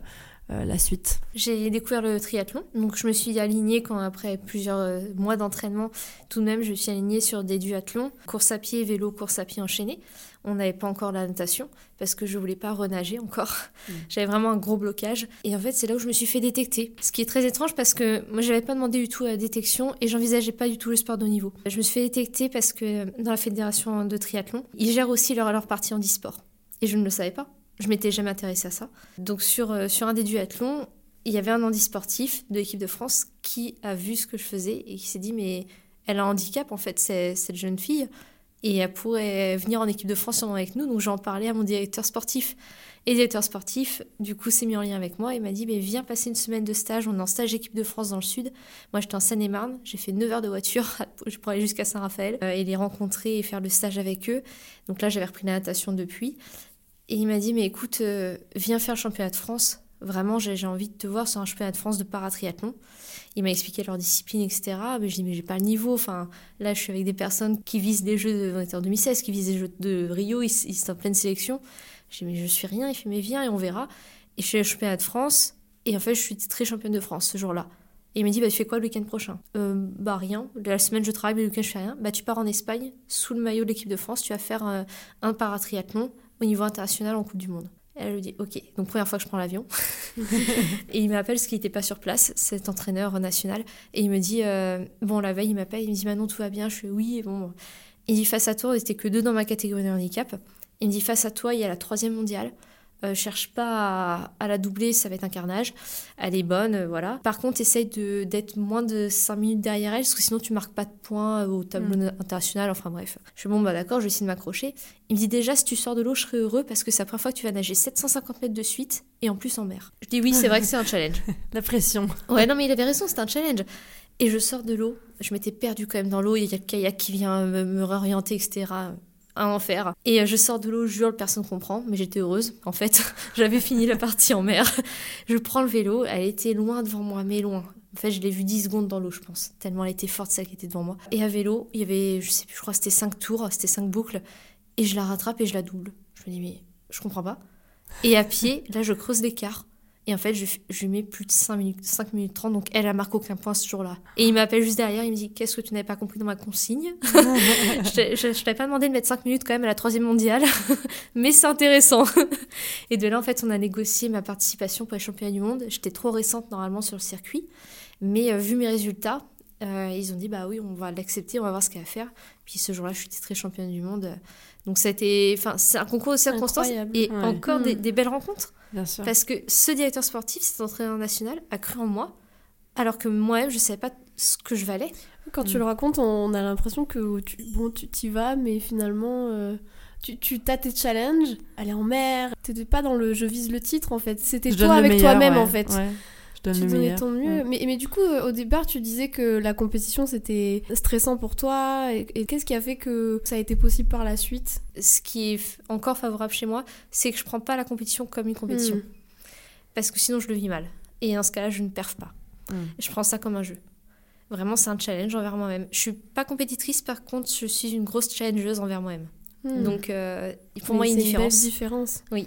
la 0.64 0.78
suite 0.78 1.20
J'ai 1.34 1.70
découvert 1.70 2.02
le 2.02 2.20
triathlon, 2.20 2.64
donc 2.74 2.96
je 2.96 3.06
me 3.06 3.12
suis 3.12 3.38
alignée 3.38 3.82
quand 3.82 3.98
après 3.98 4.36
plusieurs 4.36 4.78
euh, 4.78 5.00
mois 5.16 5.36
d'entraînement, 5.36 5.90
tout 6.28 6.40
de 6.40 6.44
même 6.44 6.62
je 6.62 6.70
me 6.70 6.74
suis 6.74 6.90
alignée 6.90 7.20
sur 7.20 7.44
des 7.44 7.58
duathlons, 7.58 8.12
course 8.26 8.52
à 8.52 8.58
pied, 8.58 8.84
vélo, 8.84 9.10
course 9.10 9.38
à 9.38 9.44
pied 9.44 9.62
enchaînée. 9.62 10.00
On 10.44 10.56
n'avait 10.56 10.72
pas 10.72 10.88
encore 10.88 11.12
la 11.12 11.26
natation 11.26 11.68
parce 11.98 12.14
que 12.14 12.26
je 12.26 12.36
voulais 12.36 12.56
pas 12.56 12.72
renager 12.72 13.18
encore. 13.18 13.54
Mm. 13.88 13.92
J'avais 14.08 14.26
vraiment 14.26 14.50
un 14.50 14.56
gros 14.56 14.76
blocage. 14.76 15.28
Et 15.44 15.54
en 15.54 15.58
fait, 15.60 15.70
c'est 15.70 15.86
là 15.86 15.94
où 15.94 15.98
je 16.00 16.08
me 16.08 16.12
suis 16.12 16.26
fait 16.26 16.40
détecter. 16.40 16.96
Ce 17.00 17.12
qui 17.12 17.22
est 17.22 17.26
très 17.26 17.46
étrange 17.46 17.76
parce 17.76 17.94
que 17.94 18.28
moi, 18.28 18.40
j'avais 18.40 18.60
pas 18.60 18.74
demandé 18.74 18.98
du 18.98 19.08
tout 19.08 19.24
la 19.24 19.36
détection 19.36 19.94
et 20.00 20.08
j'envisageais 20.08 20.50
pas 20.50 20.68
du 20.68 20.78
tout 20.78 20.90
le 20.90 20.96
sport 20.96 21.16
de 21.16 21.24
haut 21.24 21.28
niveau. 21.28 21.52
Je 21.66 21.76
me 21.76 21.82
suis 21.82 21.94
fait 21.94 22.08
détecter 22.08 22.48
parce 22.48 22.72
que 22.72 23.04
dans 23.22 23.30
la 23.30 23.36
fédération 23.36 24.04
de 24.04 24.16
triathlon, 24.16 24.64
ils 24.76 24.90
gèrent 24.90 25.10
aussi 25.10 25.34
leur, 25.36 25.52
leur 25.52 25.68
partie 25.68 25.94
en 25.94 26.00
e-sport. 26.00 26.38
Et 26.80 26.88
je 26.88 26.96
ne 26.96 27.04
le 27.04 27.10
savais 27.10 27.30
pas. 27.30 27.48
Je 27.82 27.88
m'étais 27.88 28.12
jamais 28.12 28.30
intéressée 28.30 28.68
à 28.68 28.70
ça. 28.70 28.88
Donc 29.18 29.42
sur, 29.42 29.72
euh, 29.72 29.88
sur 29.88 30.06
un 30.06 30.14
des 30.14 30.22
duathlons, 30.22 30.86
il 31.24 31.32
y 31.32 31.38
avait 31.38 31.50
un 31.50 31.62
handisportif 31.64 32.44
de 32.48 32.56
l'équipe 32.56 32.78
de 32.78 32.86
France 32.86 33.26
qui 33.42 33.74
a 33.82 33.96
vu 33.96 34.14
ce 34.14 34.28
que 34.28 34.38
je 34.38 34.44
faisais 34.44 34.84
et 34.86 34.94
qui 34.94 35.08
s'est 35.08 35.18
dit 35.18 35.32
mais 35.32 35.66
elle 36.06 36.20
a 36.20 36.24
un 36.24 36.30
handicap 36.30 36.70
en 36.70 36.76
fait, 36.76 37.00
cette 37.00 37.56
jeune 37.56 37.78
fille, 37.78 38.08
et 38.62 38.76
elle 38.76 38.92
pourrait 38.92 39.56
venir 39.56 39.80
en 39.80 39.86
équipe 39.86 40.08
de 40.08 40.14
France 40.14 40.44
avec 40.44 40.76
nous. 40.76 40.86
Donc 40.86 41.00
j'en 41.00 41.18
parlais 41.18 41.48
à 41.48 41.54
mon 41.54 41.64
directeur 41.64 42.04
sportif. 42.04 42.56
Et 43.04 43.10
le 43.10 43.16
directeur 43.16 43.42
sportif, 43.42 44.02
du 44.20 44.36
coup, 44.36 44.50
s'est 44.50 44.64
mis 44.64 44.76
en 44.76 44.82
lien 44.82 44.94
avec 44.94 45.18
moi 45.18 45.34
et 45.34 45.40
m'a 45.40 45.50
dit 45.50 45.66
mais 45.66 45.80
Viens 45.80 46.04
passer 46.04 46.30
une 46.30 46.36
semaine 46.36 46.62
de 46.62 46.72
stage. 46.72 47.08
On 47.08 47.18
est 47.18 47.20
en 47.20 47.26
stage 47.26 47.52
équipe 47.52 47.74
de 47.74 47.82
France 47.82 48.10
dans 48.10 48.16
le 48.16 48.22
Sud. 48.22 48.52
Moi, 48.92 49.00
j'étais 49.00 49.16
en 49.16 49.20
Seine-et-Marne. 49.20 49.80
J'ai 49.82 49.98
fait 49.98 50.12
9 50.12 50.30
heures 50.30 50.42
de 50.42 50.48
voiture 50.48 50.86
pour 51.42 51.50
aller 51.50 51.60
jusqu'à 51.60 51.84
Saint-Raphaël 51.84 52.38
euh, 52.44 52.52
et 52.52 52.62
les 52.62 52.76
rencontrer 52.76 53.38
et 53.38 53.42
faire 53.42 53.60
le 53.60 53.68
stage 53.68 53.98
avec 53.98 54.30
eux. 54.30 54.42
Donc 54.86 55.02
là, 55.02 55.08
j'avais 55.08 55.26
repris 55.26 55.46
la 55.46 55.54
natation 55.54 55.92
depuis. 55.92 56.36
Et 57.12 57.16
il 57.16 57.26
m'a 57.26 57.38
dit 57.38 57.52
Mais 57.52 57.66
écoute, 57.66 57.98
euh, 58.00 58.38
viens 58.56 58.78
faire 58.78 58.94
le 58.94 58.98
championnat 58.98 59.28
de 59.28 59.36
France. 59.36 59.80
Vraiment, 60.00 60.38
j'ai 60.38 60.66
envie 60.66 60.88
de 60.88 60.94
te 60.94 61.06
voir 61.06 61.28
sur 61.28 61.42
un 61.42 61.44
championnat 61.44 61.70
de 61.70 61.76
France 61.76 61.98
de 61.98 62.04
paratriathlon. 62.04 62.74
Il 63.36 63.42
m'a 63.42 63.50
expliqué 63.50 63.84
leur 63.84 63.98
discipline, 63.98 64.40
etc. 64.40 64.78
Mais 64.98 65.10
je 65.10 65.16
dis, 65.16 65.22
mais 65.22 65.34
j'ai 65.34 65.42
pas 65.42 65.58
le 65.58 65.64
niveau. 65.64 65.92
Enfin, 65.92 66.30
là, 66.58 66.72
je 66.72 66.80
suis 66.80 66.90
avec 66.90 67.04
des 67.04 67.12
personnes 67.12 67.62
qui 67.62 67.80
visent 67.80 68.02
des 68.02 68.16
Jeux 68.16 68.32
de, 68.32 68.76
en 68.76 68.80
2016, 68.80 69.20
qui 69.20 69.30
visent 69.30 69.48
des 69.48 69.58
Jeux 69.58 69.70
de 69.78 70.08
Rio, 70.10 70.40
ils, 70.40 70.48
sont 70.48 70.92
en 70.92 70.94
pleine 70.94 71.12
sélection. 71.12 71.60
Je 72.08 72.18
dis, 72.18 72.24
mais 72.24 72.34
je 72.34 72.46
suis 72.46 72.66
rien. 72.66 72.88
Il 72.88 72.94
fait, 72.94 73.10
mais 73.10 73.20
viens 73.20 73.44
et 73.44 73.50
on 73.50 73.58
verra. 73.58 73.88
Et 74.38 74.42
je 74.42 74.46
suis 74.46 74.58
à 74.58 74.62
championnat 74.62 74.96
de 74.96 75.02
France. 75.02 75.54
Et 75.84 75.94
en 75.94 76.00
fait, 76.00 76.14
je 76.14 76.20
suis 76.20 76.36
très 76.36 76.64
championne 76.64 76.92
de 76.92 77.00
France 77.00 77.28
ce 77.28 77.36
jour-là. 77.36 77.68
Et 78.14 78.20
il 78.20 78.24
m'a 78.24 78.30
dit, 78.30 78.40
bah, 78.40 78.48
tu 78.48 78.56
fais 78.56 78.64
quoi 78.64 78.78
le 78.78 78.84
week-end 78.84 79.02
prochain? 79.02 79.38
Euh, 79.58 79.74
Bah, 79.98 80.16
rien. 80.16 80.48
La 80.64 80.78
semaine, 80.78 81.04
je 81.04 81.10
travaille, 81.10 81.34
mais 81.34 81.42
le 81.42 81.48
week-end, 81.48 81.62
je 81.62 81.70
fais 81.70 81.78
rien. 81.78 81.96
Bah, 82.00 82.10
tu 82.10 82.24
pars 82.24 82.38
en 82.38 82.46
Espagne, 82.46 82.90
sous 83.06 83.34
le 83.34 83.42
maillot 83.42 83.64
de 83.64 83.68
l'équipe 83.68 83.90
de 83.90 83.96
France. 83.96 84.22
Tu 84.22 84.32
vas 84.32 84.38
faire 84.38 84.66
euh, 84.66 84.82
un 85.20 85.34
paratriathlon 85.34 86.10
au 86.42 86.44
niveau 86.44 86.64
international 86.64 87.16
en 87.16 87.24
Coupe 87.24 87.38
du 87.38 87.48
Monde. 87.48 87.68
Elle 87.94 88.14
lui 88.14 88.20
dit 88.20 88.34
ok, 88.38 88.60
donc 88.76 88.88
première 88.88 89.06
fois 89.06 89.18
que 89.18 89.24
je 89.24 89.28
prends 89.28 89.38
l'avion. 89.38 89.66
et 90.92 90.98
il 90.98 91.10
m'appelle 91.10 91.36
parce 91.36 91.46
qu'il 91.46 91.56
n'était 91.56 91.70
pas 91.70 91.82
sur 91.82 91.98
place, 91.98 92.32
cet 92.36 92.68
entraîneur 92.68 93.18
national. 93.20 93.64
Et 93.92 94.02
il 94.02 94.10
me 94.10 94.18
dit 94.18 94.42
euh, 94.42 94.84
bon, 95.02 95.20
la 95.20 95.32
veille, 95.32 95.50
il 95.50 95.54
m'appelle, 95.54 95.82
il 95.82 95.90
me 95.90 95.94
dit 95.94 96.06
Manon, 96.06 96.26
tout 96.26 96.38
va 96.38 96.50
bien? 96.50 96.68
Je 96.68 96.76
fais 96.76 96.90
oui, 96.90 97.22
bon. 97.22 97.52
Il 98.08 98.16
dit 98.16 98.24
face 98.24 98.48
à 98.48 98.54
toi, 98.54 98.74
il 98.74 98.80
était 98.80 98.94
que 98.94 99.08
deux 99.08 99.22
dans 99.22 99.32
ma 99.32 99.44
catégorie 99.44 99.84
de 99.84 99.90
handicap. 99.90 100.34
Il 100.80 100.88
me 100.88 100.92
dit 100.92 101.00
face 101.00 101.24
à 101.24 101.30
toi, 101.30 101.54
il 101.54 101.60
y 101.60 101.64
a 101.64 101.68
la 101.68 101.76
troisième 101.76 102.14
mondiale. 102.14 102.52
Euh, 103.04 103.14
cherche 103.14 103.52
pas 103.52 104.30
à, 104.38 104.46
la 104.46 104.58
doubler, 104.58 104.92
ça 104.92 105.08
va 105.08 105.16
être 105.16 105.24
un 105.24 105.28
carnage. 105.28 105.74
Elle 106.18 106.36
est 106.36 106.44
bonne, 106.44 106.74
euh, 106.76 106.86
voilà. 106.86 107.18
Par 107.24 107.38
contre, 107.38 107.60
essaye 107.60 107.86
d'être 107.86 108.56
moins 108.56 108.82
de 108.82 109.08
5 109.08 109.34
minutes 109.34 109.60
derrière 109.60 109.92
elle, 109.92 110.02
parce 110.02 110.14
que 110.14 110.22
sinon 110.22 110.38
tu 110.38 110.52
marques 110.52 110.72
pas 110.72 110.84
de 110.84 110.92
points 111.02 111.46
au 111.46 111.64
tableau 111.64 111.96
mm. 111.96 112.12
international. 112.20 112.70
Enfin 112.70 112.90
bref. 112.90 113.18
Je 113.34 113.40
suis 113.40 113.48
bon, 113.48 113.60
bah 113.60 113.72
d'accord, 113.72 113.98
je 113.98 114.04
vais 114.04 114.08
essayer 114.08 114.24
de 114.24 114.30
m'accrocher. 114.30 114.74
Il 115.08 115.16
me 115.16 115.18
dit 115.18 115.26
déjà, 115.26 115.56
si 115.56 115.64
tu 115.64 115.74
sors 115.74 115.96
de 115.96 116.02
l'eau, 116.02 116.14
je 116.14 116.22
serai 116.22 116.38
heureux 116.38 116.62
parce 116.62 116.84
que 116.84 116.92
c'est 116.92 117.02
la 117.02 117.06
première 117.06 117.22
fois 117.22 117.32
que 117.32 117.38
tu 117.38 117.44
vas 117.44 117.52
nager 117.52 117.74
750 117.74 118.40
mètres 118.40 118.54
de 118.54 118.62
suite 118.62 119.04
et 119.20 119.28
en 119.28 119.34
plus 119.34 119.58
en 119.58 119.64
mer. 119.64 119.92
Je 120.02 120.08
dis 120.08 120.20
oui, 120.20 120.32
c'est 120.32 120.46
vrai 120.46 120.60
que 120.60 120.66
c'est 120.66 120.76
un 120.76 120.84
challenge. 120.84 121.20
la 121.52 121.62
pression. 121.62 122.06
Ouais, 122.28 122.46
non, 122.46 122.54
mais 122.54 122.66
il 122.66 122.70
avait 122.70 122.84
raison, 122.84 123.06
c'est 123.08 123.18
un 123.18 123.26
challenge. 123.26 123.64
Et 124.20 124.30
je 124.30 124.38
sors 124.38 124.62
de 124.62 124.74
l'eau, 124.74 124.96
je 125.20 125.34
m'étais 125.34 125.50
perdue 125.50 125.88
quand 125.88 125.98
même 125.98 126.08
dans 126.08 126.22
l'eau, 126.22 126.36
il 126.36 126.44
y 126.44 126.54
a 126.54 126.58
le 126.58 126.62
kayak 126.62 126.96
qui 126.96 127.10
vient 127.10 127.46
me, 127.46 127.64
me 127.64 127.82
réorienter, 127.82 128.36
etc 128.36 128.66
un 129.36 129.46
enfer. 129.48 129.94
Et 130.04 130.20
euh, 130.20 130.26
je 130.26 130.36
sors 130.36 130.60
de 130.60 130.70
l'eau, 130.70 130.86
je 130.86 130.92
jure, 130.92 131.16
personne 131.16 131.44
comprend, 131.44 131.84
mais 131.88 131.96
j'étais 131.96 132.20
heureuse. 132.20 132.54
En 132.64 132.72
fait, 132.72 133.02
j'avais 133.34 133.60
fini 133.60 133.86
la 133.86 133.96
partie 133.96 134.34
en 134.34 134.42
mer. 134.42 134.70
Je 135.28 135.36
prends 135.36 135.62
le 135.62 135.68
vélo, 135.68 136.04
elle 136.04 136.24
était 136.24 136.52
loin 136.52 136.82
devant 136.82 137.02
moi, 137.02 137.24
mais 137.24 137.40
loin. 137.40 137.64
En 137.94 138.00
fait, 138.00 138.10
je 138.10 138.20
l'ai 138.20 138.30
vue 138.30 138.44
10 138.44 138.64
secondes 138.64 138.88
dans 138.88 138.98
l'eau, 138.98 139.10
je 139.10 139.20
pense. 139.20 139.52
Tellement 139.58 139.84
elle 139.84 139.92
était 139.92 140.06
forte, 140.06 140.30
celle 140.30 140.46
qui 140.46 140.54
était 140.54 140.66
devant 140.66 140.82
moi. 140.82 140.96
Et 141.10 141.22
à 141.22 141.28
vélo, 141.28 141.68
il 141.74 141.80
y 141.80 141.82
avait, 141.82 142.20
je 142.20 142.30
sais 142.30 142.46
plus, 142.46 142.56
je 142.56 142.60
crois 142.60 142.72
c'était 142.72 142.90
5 142.90 143.18
tours, 143.18 143.46
c'était 143.50 143.66
5 143.66 143.90
boucles. 143.90 144.22
Et 144.78 144.84
je 144.84 144.96
la 144.96 145.04
rattrape 145.04 145.40
et 145.40 145.46
je 145.46 145.52
la 145.54 145.62
double. 145.62 145.92
Je 146.14 146.22
me 146.30 146.34
dis, 146.34 146.40
mais 146.40 146.62
je 146.90 147.00
comprends 147.00 147.22
pas. 147.22 147.38
Et 148.02 148.16
à 148.16 148.24
pied, 148.24 148.64
là, 148.72 148.82
je 148.82 148.94
creuse 148.94 149.20
l'écart. 149.20 149.66
Et 150.08 150.14
en 150.14 150.18
fait, 150.18 150.34
je, 150.34 150.44
je 150.68 150.80
lui 150.80 150.88
mets 150.88 151.02
plus 151.04 151.24
de 151.24 151.30
5 151.30 151.56
minutes, 151.56 151.84
5 151.84 152.12
minutes 152.12 152.34
30, 152.34 152.52
donc 152.52 152.66
elle 152.72 152.88
a 152.88 152.92
marqué 152.92 153.14
aucun 153.14 153.36
point 153.36 153.54
ce 153.54 153.68
jour-là. 153.68 153.98
Et 154.16 154.26
il 154.26 154.34
m'appelle 154.34 154.62
juste 154.62 154.76
derrière, 154.76 155.04
il 155.04 155.12
me 155.12 155.16
dit 155.16 155.32
Qu'est-ce 155.32 155.54
que 155.54 155.60
tu 155.60 155.74
n'avais 155.74 155.84
pas 155.86 155.94
compris 155.94 156.18
dans 156.18 156.24
ma 156.26 156.34
consigne 156.34 156.94
Je 157.04 158.28
ne 158.28 158.44
t'avais 158.44 158.56
pas 158.56 158.66
demandé 158.66 158.88
de 158.88 158.92
mettre 158.92 159.06
5 159.06 159.24
minutes 159.24 159.44
quand 159.44 159.54
même 159.54 159.62
à 159.62 159.68
la 159.68 159.76
troisième 159.76 160.02
mondiale, 160.02 160.42
mais 161.14 161.30
c'est 161.30 161.46
intéressant. 161.46 162.04
et 162.90 162.96
de 162.96 163.06
là, 163.06 163.18
en 163.18 163.22
fait, 163.22 163.44
on 163.46 163.50
a 163.50 163.58
négocié 163.58 164.08
ma 164.08 164.22
participation 164.22 164.86
pour 164.86 164.94
les 164.94 165.00
championnats 165.00 165.32
du 165.32 165.40
monde. 165.40 165.64
J'étais 165.68 165.92
trop 165.92 166.10
récente 166.10 166.50
normalement 166.50 166.82
sur 166.82 166.96
le 166.96 167.02
circuit, 167.02 167.46
mais 168.00 168.32
euh, 168.32 168.38
vu 168.38 168.56
mes 168.56 168.66
résultats, 168.66 169.22
euh, 169.62 169.94
ils 169.96 170.12
ont 170.12 170.16
dit 170.16 170.28
Bah 170.28 170.48
oui, 170.48 170.58
on 170.58 170.74
va 170.74 170.90
l'accepter, 170.90 171.38
on 171.38 171.44
va 171.44 171.50
voir 171.50 171.62
ce 171.62 171.70
qu'il 171.70 171.78
y 171.78 171.84
a 171.84 171.86
à 171.86 171.86
faire. 171.86 172.08
Puis 172.52 172.58
ce 172.58 172.72
jour-là, 172.74 172.92
je 172.92 172.98
suis 172.98 173.08
très 173.08 173.34
championne 173.34 173.72
du 173.72 173.80
monde. 173.80 174.14
Donc 174.66 174.76
c'était, 174.76 175.34
enfin, 175.38 175.56
c'est 175.56 175.78
un 175.78 175.86
concours 175.86 176.12
de 176.12 176.18
circonstances 176.18 176.68
et 176.68 177.10
encore 177.10 177.60
des, 177.60 177.74
des 177.74 177.92
belles 177.92 178.08
rencontres. 178.08 178.52
Parce 179.02 179.24
que 179.24 179.32
ce 179.48 179.72
directeur 179.72 180.04
sportif, 180.04 180.42
cet 180.42 180.60
entraîneur 180.60 180.98
national, 180.98 181.40
a 181.50 181.56
cru 181.56 181.80
en 181.80 181.86
moi, 181.86 182.14
alors 182.76 182.98
que 182.98 183.08
moi-même, 183.08 183.48
je 183.48 183.54
ne 183.54 183.60
savais 183.60 183.78
pas 183.78 183.90
ce 184.18 184.36
que 184.36 184.54
je 184.54 184.66
valais. 184.66 184.92
Quand 185.32 185.44
tu 185.44 185.56
mm. 185.56 185.60
le 185.60 185.64
racontes, 185.64 185.98
on 185.98 186.34
a 186.34 186.42
l'impression 186.42 186.84
que 186.84 187.20
tu, 187.20 187.38
bon, 187.54 187.70
tu 187.70 187.88
t'y 187.88 188.10
vas, 188.10 188.36
mais 188.36 188.60
finalement, 188.60 189.28
euh, 189.30 189.56
tu, 190.02 190.18
tu 190.18 190.42
as 190.46 190.58
tes 190.58 190.74
challenges, 190.74 191.38
aller 191.56 191.72
en 191.72 191.84
mer, 191.84 192.34
tu 192.42 192.50
n'étais 192.50 192.66
pas 192.66 192.82
dans 192.82 192.94
le 192.94 193.14
je 193.14 193.24
vise 193.24 193.50
le 193.50 193.60
titre 193.60 193.92
en 193.92 193.98
fait, 193.98 194.20
c'était 194.20 194.50
toi 194.50 194.74
avec 194.74 194.98
toi-même 194.98 195.38
en 195.38 195.46
fait 195.46 195.72
tu 196.42 196.66
donnais 196.66 196.94
ton 196.96 197.10
mieux. 197.10 197.44
Mais, 197.44 197.62
mais, 197.66 197.76
du 197.76 197.88
coup, 197.88 198.00
euh, 198.00 198.28
au 198.28 198.32
départ, 198.32 198.66
tu 198.66 198.80
disais 198.80 199.08
que 199.08 199.38
la 199.38 199.54
compétition, 199.54 200.06
c'était 200.06 200.62
stressant 200.74 201.16
pour 201.16 201.36
toi. 201.36 201.90
Et, 201.92 202.26
qu'est-ce 202.26 202.44
qui 202.44 202.54
a 202.54 202.60
fait 202.60 202.76
que 202.76 203.20
ça 203.24 203.36
a 203.36 203.38
été 203.38 203.54
possible 203.54 203.88
par 203.88 204.04
la 204.04 204.16
suite? 204.16 204.62
Ce 204.80 205.00
qui 205.00 205.34
est 205.34 205.58
encore 205.68 205.96
favorable 205.96 206.32
chez 206.32 206.46
moi, 206.46 206.64
c'est 206.90 207.12
que 207.12 207.18
je 207.18 207.24
prends 207.24 207.40
pas 207.40 207.56
la 207.56 207.64
compétition 207.64 208.06
comme 208.06 208.28
une 208.28 208.34
compétition. 208.34 208.76
Hmm. 208.76 208.82
Parce 209.74 209.90
que 209.90 209.98
sinon, 209.98 210.20
je 210.20 210.28
le 210.28 210.34
vis 210.34 210.48
mal. 210.48 210.66
Et 211.00 211.14
dans 211.14 211.22
ce 211.22 211.30
cas-là, 211.30 211.50
je 211.50 211.62
ne 211.62 211.68
perds 211.68 211.94
pas. 211.94 212.12
Hmm. 212.50 212.64
Je 212.78 212.90
prends 212.90 213.04
ça 213.04 213.18
comme 213.18 213.36
un 213.36 213.42
jeu. 213.42 213.56
Vraiment, 214.30 214.56
c'est 214.56 214.70
un 214.70 214.78
challenge 214.78 215.14
envers 215.14 215.36
moi-même. 215.36 215.68
Je 215.70 215.78
suis 215.78 215.92
pas 215.92 216.24
compétitrice, 216.24 216.82
par 216.82 217.04
contre, 217.04 217.30
je 217.30 217.46
suis 217.46 217.70
une 217.70 217.84
grosse 217.84 218.12
challengeuse 218.12 218.60
envers 218.60 218.80
moi-même. 218.80 219.06
Hmm. 219.44 219.62
Donc, 219.62 219.90
euh, 219.90 220.32
pour 220.64 220.74
moi, 220.74 220.86
il 220.86 220.90
y 220.90 220.92
a 220.94 220.98
une 220.98 221.04
différence. 221.04 221.34
Une 221.34 221.50
différence. 221.50 222.04
Oui. 222.10 222.26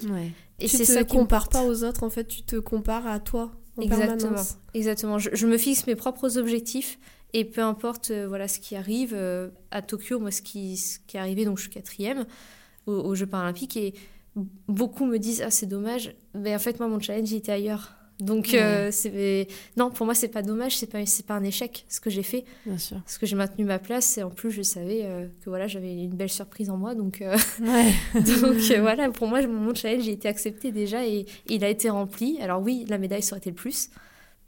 Et 0.60 0.68
tu 0.70 0.78
te 0.78 0.84
ça 0.84 1.04
compares 1.04 1.50
pas 1.50 1.64
aux 1.66 1.84
autres, 1.84 2.04
en 2.04 2.10
fait, 2.10 2.26
tu 2.26 2.44
te 2.44 2.56
compares 2.56 3.08
à 3.08 3.20
toi. 3.20 3.52
Exactement. 3.80 4.42
Exactement. 4.74 5.20
Je, 5.20 5.48
me 5.48 5.58
fixe 5.58 5.88
mes 5.88 5.96
propres 5.96 6.38
objectifs 6.38 7.00
et 7.34 7.44
peu 7.44 7.62
importe 7.62 8.12
euh, 8.12 8.28
voilà 8.28 8.48
ce 8.48 8.60
qui 8.60 8.76
arrive 8.76 9.14
euh, 9.14 9.50
à 9.72 9.82
Tokyo, 9.82 10.20
moi 10.20 10.32
ce 10.32 10.42
qui, 10.42 10.78
ce 10.78 11.00
qui 11.08 11.18
est 11.18 11.20
arrivé, 11.20 11.46
donc 11.46 11.58
je 11.58 11.64
suis 11.64 11.72
quatrième 11.72 12.26
aux, 12.86 13.16
Jeux 13.16 13.26
paralympiques 13.26 13.78
et 13.78 13.94
beaucoup 14.68 15.06
me 15.06 15.18
disent 15.18 15.42
ah 15.46 15.52
c'est 15.52 15.66
dommage, 15.66 16.16
mais 16.34 16.56
en 16.56 16.60
fait 16.60 16.80
moi 16.80 16.88
mon 16.88 17.00
challenge 17.00 17.32
il 17.32 17.38
était 17.38 17.52
ailleurs. 17.52 17.96
Donc, 18.20 18.54
euh, 18.54 18.90
c'est 18.92 19.48
non, 19.76 19.90
pour 19.90 20.06
moi, 20.06 20.16
c'est 20.16 20.30
pas 20.30 20.42
dommage, 20.42 20.78
c'est 20.78 20.90
pas, 20.90 21.06
c'est 21.06 21.26
pas 21.26 21.34
un 21.34 21.44
échec 21.44 21.86
ce 21.90 22.00
que 22.00 22.10
j'ai 22.10 22.24
fait. 22.24 22.46
Bien 22.66 22.78
sûr. 22.78 22.98
Parce 23.02 23.18
que 23.18 23.26
j'ai 23.26 23.36
maintenu 23.36 23.66
ma 23.66 23.78
place 23.80 24.18
et 24.18 24.24
en 24.24 24.30
plus, 24.30 24.52
je 24.52 24.62
savais 24.62 25.02
euh, 25.04 25.28
que 25.44 25.50
voilà, 25.50 25.68
j'avais 25.68 25.94
une 25.94 26.16
belle 26.16 26.30
surprise 26.30 26.70
en 26.70 26.78
moi. 26.78 26.96
Donc, 26.96 27.22
euh, 27.22 27.36
donc 28.14 28.56
voilà, 28.80 29.10
pour 29.10 29.28
moi, 29.28 29.46
mon 29.46 29.74
challenge, 29.76 30.08
a 30.08 30.12
été 30.12 30.30
accepté 30.30 30.72
déjà 30.72 31.06
et, 31.06 31.26
il 31.48 31.64
a 31.66 31.70
été 31.70 31.90
rempli. 31.90 32.40
Alors, 32.42 32.62
oui, 32.62 32.86
la 32.88 32.98
médaille, 32.98 33.24
ça 33.24 33.34
aurait 33.34 33.40
été 33.40 33.50
le 33.50 33.56
plus. 33.56 33.90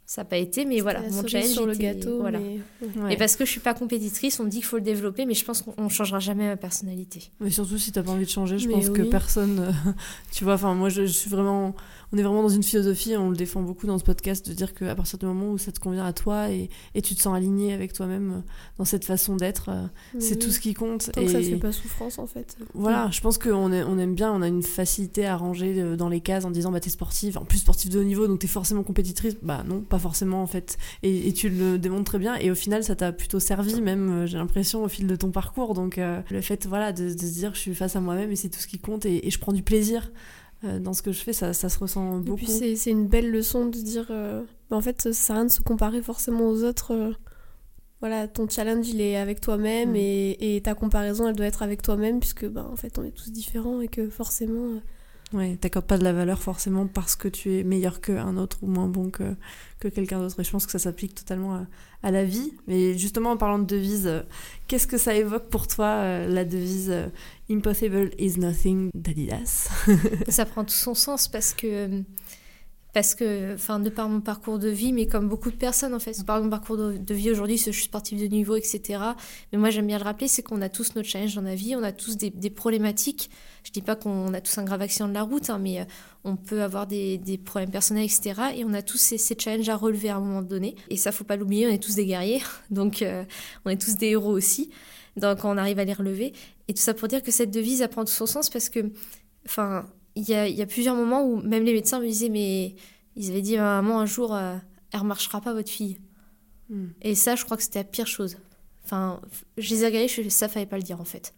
Ça 0.06 0.22
n'a 0.22 0.26
pas 0.26 0.38
été, 0.38 0.64
mais 0.64 0.80
voilà, 0.80 1.02
mon 1.02 1.28
challenge 1.28 1.50
sur 1.50 1.66
le 1.66 1.76
gâteau. 1.76 2.22
Voilà. 2.22 2.40
Et 3.10 3.18
parce 3.18 3.36
que 3.36 3.44
je 3.44 3.52
suis 3.52 3.60
pas 3.60 3.74
compétitrice, 3.74 4.40
on 4.40 4.46
me 4.46 4.50
dit 4.50 4.60
qu'il 4.60 4.66
faut 4.66 4.78
le 4.78 4.82
développer, 4.82 5.26
mais 5.26 5.34
je 5.34 5.44
pense 5.44 5.62
qu'on 5.62 5.90
changera 5.90 6.20
jamais 6.20 6.48
ma 6.48 6.56
personnalité. 6.56 7.30
Mais 7.42 7.50
surtout 7.50 7.78
si 7.78 7.92
tu 7.92 8.00
n'as 8.00 8.06
pas 8.06 8.12
envie 8.12 8.24
de 8.24 8.30
changer, 8.30 8.58
je 8.58 8.70
pense 8.70 8.90
que 8.90 9.02
personne, 9.02 9.76
tu 10.32 10.46
vois, 10.46 10.54
enfin 10.54 10.74
moi 10.76 10.88
je, 10.88 11.02
je 11.02 11.12
suis 11.12 11.30
vraiment 11.30 11.76
on 12.14 12.18
est 12.18 12.22
vraiment 12.22 12.42
dans 12.42 12.50
une 12.50 12.64
philosophie, 12.64 13.18
on 13.18 13.30
le 13.30 13.36
défend 13.36 13.62
beaucoup 13.62 13.86
dans 13.86 13.98
ce 13.98 14.04
podcast, 14.04 14.48
de 14.48 14.54
dire 14.54 14.74
qu'à 14.74 14.96
partir 14.96 15.20
du 15.20 15.26
moment 15.26 15.52
où 15.52 15.58
ça 15.58 15.74
te 15.74 15.80
convient 15.80 16.06
à 16.06 16.14
toi 16.14 16.50
et, 16.50 16.70
et 16.96 17.02
tu 17.02 17.16
te 17.16 17.22
sens 17.22 17.36
aligné 17.36 17.74
avec 17.74 17.92
toi-même 17.92 18.32
euh, 18.32 18.52
dans 18.78 18.86
cette 18.86 19.04
façon 19.04 19.36
d'être, 19.36 19.70
euh, 19.70 19.88
c'est 20.18 20.38
tout 20.38 20.52
ce 20.52 20.62
qui 20.62 20.74
compte. 20.74 21.12
Tant 21.12 21.22
et 21.22 21.26
que 21.26 21.32
ça 21.32 21.40
ne 21.40 21.44
fait 21.44 21.58
pas 21.58 21.74
souffrance 21.74 22.18
en 22.18 22.26
fait. 22.26 22.58
Voilà, 22.74 23.10
je 23.12 23.20
pense 23.20 23.38
qu'on 23.38 23.74
on 23.74 23.98
aime 24.00 24.16
bien, 24.16 24.32
on 24.32 24.42
a 24.42 24.48
une 24.48 24.64
facilité 24.64 25.26
à 25.26 25.36
ranger 25.36 25.82
euh, 25.82 25.96
dans 25.98 26.08
les 26.08 26.22
cases 26.22 26.46
en 26.46 26.52
disant 26.52 26.72
bah 26.72 26.80
t'es 26.80 26.90
sportive, 26.90 27.38
en 27.38 27.44
plus 27.44 27.58
sportive 27.58 27.92
de 27.92 28.00
haut 28.00 28.06
niveau, 28.06 28.28
donc 28.28 28.40
t'es 28.40 28.48
forcément 28.48 28.84
compétitrice. 28.84 29.36
Bah 29.42 29.64
non, 29.68 29.82
pas 29.82 30.00
forcément 30.00 30.42
en 30.42 30.48
fait. 30.48 30.78
Et, 31.04 31.34
tu 31.34 31.50
le 31.50 31.78
démontres 31.78 32.06
très 32.06 32.20
bien. 32.20 32.36
Et 32.36 32.50
au 32.50 32.56
final, 32.56 32.84
ça 32.84 32.96
t'a 32.96 33.12
plutôt 33.12 33.40
servi, 33.40 33.82
même 33.82 34.26
j'ai 34.26 34.38
l'impression 34.38 34.84
au 34.84 34.88
fil 34.88 35.08
de 35.08 35.16
ton 35.16 35.30
parcours. 35.30 35.74
Donc 35.74 35.98
le 35.98 36.42
fait 36.42 36.66
voilà 36.66 36.94
de, 36.94 37.14
de, 37.14 37.20
se 37.20 37.34
dire 37.34 37.54
je 37.54 37.60
suis 37.60 37.76
face 37.76 37.96
à 37.96 38.00
moi-même 38.00 38.32
et 38.32 38.36
c'est 38.36 38.50
tout 38.50 38.60
ce 38.60 38.68
qui 38.68 38.80
compte 38.80 39.06
et, 39.06 39.28
et 39.28 39.30
je 39.30 39.40
prends 39.40 39.54
du 39.54 39.62
plaisir 39.62 40.10
euh, 40.64 40.80
dans 40.80 40.94
ce 40.94 41.02
que 41.02 41.12
je 41.12 41.22
fais, 41.22 41.34
ça, 41.34 41.54
ça 41.54 41.70
se 41.70 41.78
ressent 41.80 42.18
beaucoup. 42.18 42.42
Et 42.42 42.46
puis 42.46 42.78
c'est 42.78 42.90
une 42.90 43.08
belle 43.08 43.30
leçon 43.30 43.66
de 43.66 43.78
dire, 43.78 44.08
euh, 44.10 44.44
bah, 44.70 44.78
en 44.78 44.82
fait, 44.82 45.02
ça 45.02 45.14
sert 45.14 45.36
à 45.36 45.40
rien 45.40 45.46
de 45.46 45.52
se 45.52 45.62
comparer 45.62 46.02
forcément 46.02 46.48
aux 46.50 46.64
autres. 46.64 46.94
Euh. 46.94 47.14
voilà, 48.00 48.28
ton 48.28 48.50
challenge, 48.50 48.88
il 48.90 49.00
est 49.02 49.18
avec 49.18 49.40
toi-même 49.40 49.92
mm. 49.92 49.98
et, 49.98 50.56
et, 50.56 50.62
ta 50.62 50.74
comparaison, 50.74 51.28
elle 51.28 51.36
doit 51.36 51.46
être 51.46 51.62
avec 51.62 51.82
toi-même 51.82 52.20
puisque, 52.20 52.48
bah, 52.48 52.68
en 52.72 52.76
fait, 52.76 52.98
on 52.98 53.04
est 53.04 53.12
tous 53.12 53.32
différents 53.32 53.82
et 53.82 53.88
que 53.88 54.10
forcément, 54.10 54.82
Ouais, 55.34 55.58
t'accordes 55.58 55.86
pas 55.86 55.98
de 55.98 56.06
la 56.06 56.14
valeur 56.14 56.42
forcément 56.42 56.88
parce 56.88 57.18
que 57.18 57.28
tu 57.28 57.58
es 57.58 57.64
meilleur 57.64 58.00
qu'un 58.00 58.38
autre 58.38 58.60
ou 58.62 58.68
moins 58.68 58.88
bon 58.88 59.10
que, 59.10 59.36
que 59.80 59.90
quelqu'un 59.90 60.20
d'autre. 60.20 60.40
Et 60.40 60.44
je 60.46 60.52
pense 60.52 60.66
que 60.66 60.72
ça 60.72 60.80
s'applique 60.80 61.16
totalement 61.16 61.66
à, 62.02 62.12
la 62.12 62.24
vie. 62.24 62.54
Mais 62.68 62.98
justement, 62.98 63.32
en 63.32 63.38
parlant 63.38 63.60
de 63.60 63.66
devise, 63.66 64.08
euh, 64.08 64.22
qu'est-ce 64.68 64.88
que 64.88 64.98
ça 64.98 65.14
évoque 65.14 65.50
pour 65.50 65.68
toi, 65.68 65.88
euh, 65.88 66.28
la 66.30 66.46
devise 66.46 66.90
euh, 66.90 67.08
Impossible 67.50 68.12
is 68.18 68.40
nothing 68.40 68.90
d'Adidas? 68.94 69.70
Ça 70.30 70.46
prend 70.46 70.64
tout 70.64 70.74
son 70.74 70.94
sens 70.94 71.28
parce 71.28 71.54
que 71.54 72.04
parce 72.98 73.13
que, 73.13 73.54
enfin, 73.54 73.80
de 73.80 73.92
par 73.92 74.10
mon 74.10 74.22
parcours 74.22 74.58
de 74.58 74.70
vie, 74.70 74.92
mais 74.92 75.06
comme 75.06 75.30
beaucoup 75.30 75.51
de 75.51 75.56
personnes 75.56 75.94
en 75.94 76.00
fait, 76.00 76.25
par 76.25 76.42
mon 76.42 76.50
parcours 76.50 76.77
de, 76.77 77.13
vie 77.13 77.30
aujourd'hui, 77.30 77.56
je 77.56 77.70
suis 77.70 77.84
sportif 77.84 78.20
de 78.20 78.25
niveau, 78.25 78.56
etc. 78.56 79.00
Mais 79.51 79.60
moi, 79.60 79.70
j'aime 79.70 79.86
bien 79.86 80.00
le 80.00 80.04
rappeler, 80.04 80.27
c'est 80.27 80.42
qu'on 80.42 80.63
a 80.63 80.68
tous 80.68 80.96
notre 80.96 81.08
challenge 81.08 81.36
dans 81.36 81.44
la 81.44 81.54
vie, 81.54 81.75
on 81.75 81.84
a 81.84 81.92
tous 81.92 82.18
des, 82.18 82.50
problématiques. 82.50 83.30
Je 83.63 83.72
dis 83.72 83.84
pas 83.84 83.96
qu'on 83.96 84.34
a 84.34 84.42
tous 84.42 84.58
un 84.58 84.63
grave 84.63 84.82
accident 84.82 85.08
de 85.08 85.13
la 85.13 85.22
route, 85.22 85.51
hein, 85.51 85.60
mais 85.60 85.82
euh, 85.82 85.84
on 86.24 86.38
peut 86.38 86.63
avoir 86.63 86.88
des, 86.88 87.39
problèmes 87.46 87.70
personnels, 87.70 88.06
etc. 88.06 88.34
Et 88.56 88.66
on 88.66 88.74
a 88.74 88.82
tous 88.82 88.98
ces, 88.98 89.20
challenges 89.38 89.70
à 89.70 89.75
relever 89.75 90.10
à 90.10 90.16
un 90.16 90.20
moment 90.20 90.42
donné. 90.42 90.74
Et 90.89 90.98
ça, 90.98 91.12
faut 91.12 91.24
pas 91.24 91.36
l'oublier, 91.36 91.68
on 91.68 91.70
est 91.70 91.84
tous 91.84 91.94
des 91.94 92.08
guerriers, 92.08 92.42
donc 92.72 93.04
euh, 93.04 93.25
on 93.63 93.70
est 93.70 93.80
tous 93.80 93.98
des 93.98 94.08
héros 94.08 94.36
aussi. 94.36 94.72
Donc, 95.18 95.42
quand 95.42 95.54
on 95.54 95.58
arrive 95.58 95.77
à 95.77 95.86
les 95.86 95.94
relever. 95.94 96.34
Et 96.68 96.74
tout 96.74 96.82
ça 96.82 96.96
pour 96.96 97.08
dire 97.08 97.22
que 97.22 97.30
cette 97.30 97.51
devise, 97.51 97.84
apprend 97.84 98.06
tout 98.06 98.12
son 98.12 98.25
sens 98.25 98.50
parce 98.50 98.70
que, 98.70 98.92
enfin, 99.46 99.86
il 100.18 100.28
y 100.28 100.34
a, 100.34 100.48
y 100.48 100.62
a, 100.62 100.66
plusieurs 100.66 100.96
moments 100.96 101.24
où 101.24 101.42
même 101.42 101.64
les 101.64 101.74
médecins 101.74 102.00
me 102.00 102.06
disaient, 102.06 102.30
mais 102.30 102.76
ils 103.16 103.30
avaient 103.30 103.42
dit 103.42 103.58
à 103.58 103.82
maman 103.82 104.00
un 104.00 104.06
jour, 104.06 104.34
euh, 104.34 104.56
elle 104.92 105.00
remarchera 105.00 105.42
pas 105.42 105.54
votre 105.54 105.70
fille. 105.70 106.00
Hmm. 106.70 106.88
Et 107.02 107.16
ça, 107.16 107.36
je 107.36 107.46
crois 107.46 107.58
que 107.58 107.64
c'était 107.64 107.80
la 107.80 107.86
pire 107.86 108.08
chose. 108.08 108.38
Enfin, 108.84 109.22
je 109.58 109.70
les 109.70 109.84
ai 109.84 109.86
regardés, 109.88 110.08
je, 110.08 110.28
ça 110.30 110.48
fallait 110.48 110.66
pas 110.66 110.78
le 110.78 110.84
dire 110.84 111.00
en 111.00 111.06
fait. 111.06 111.34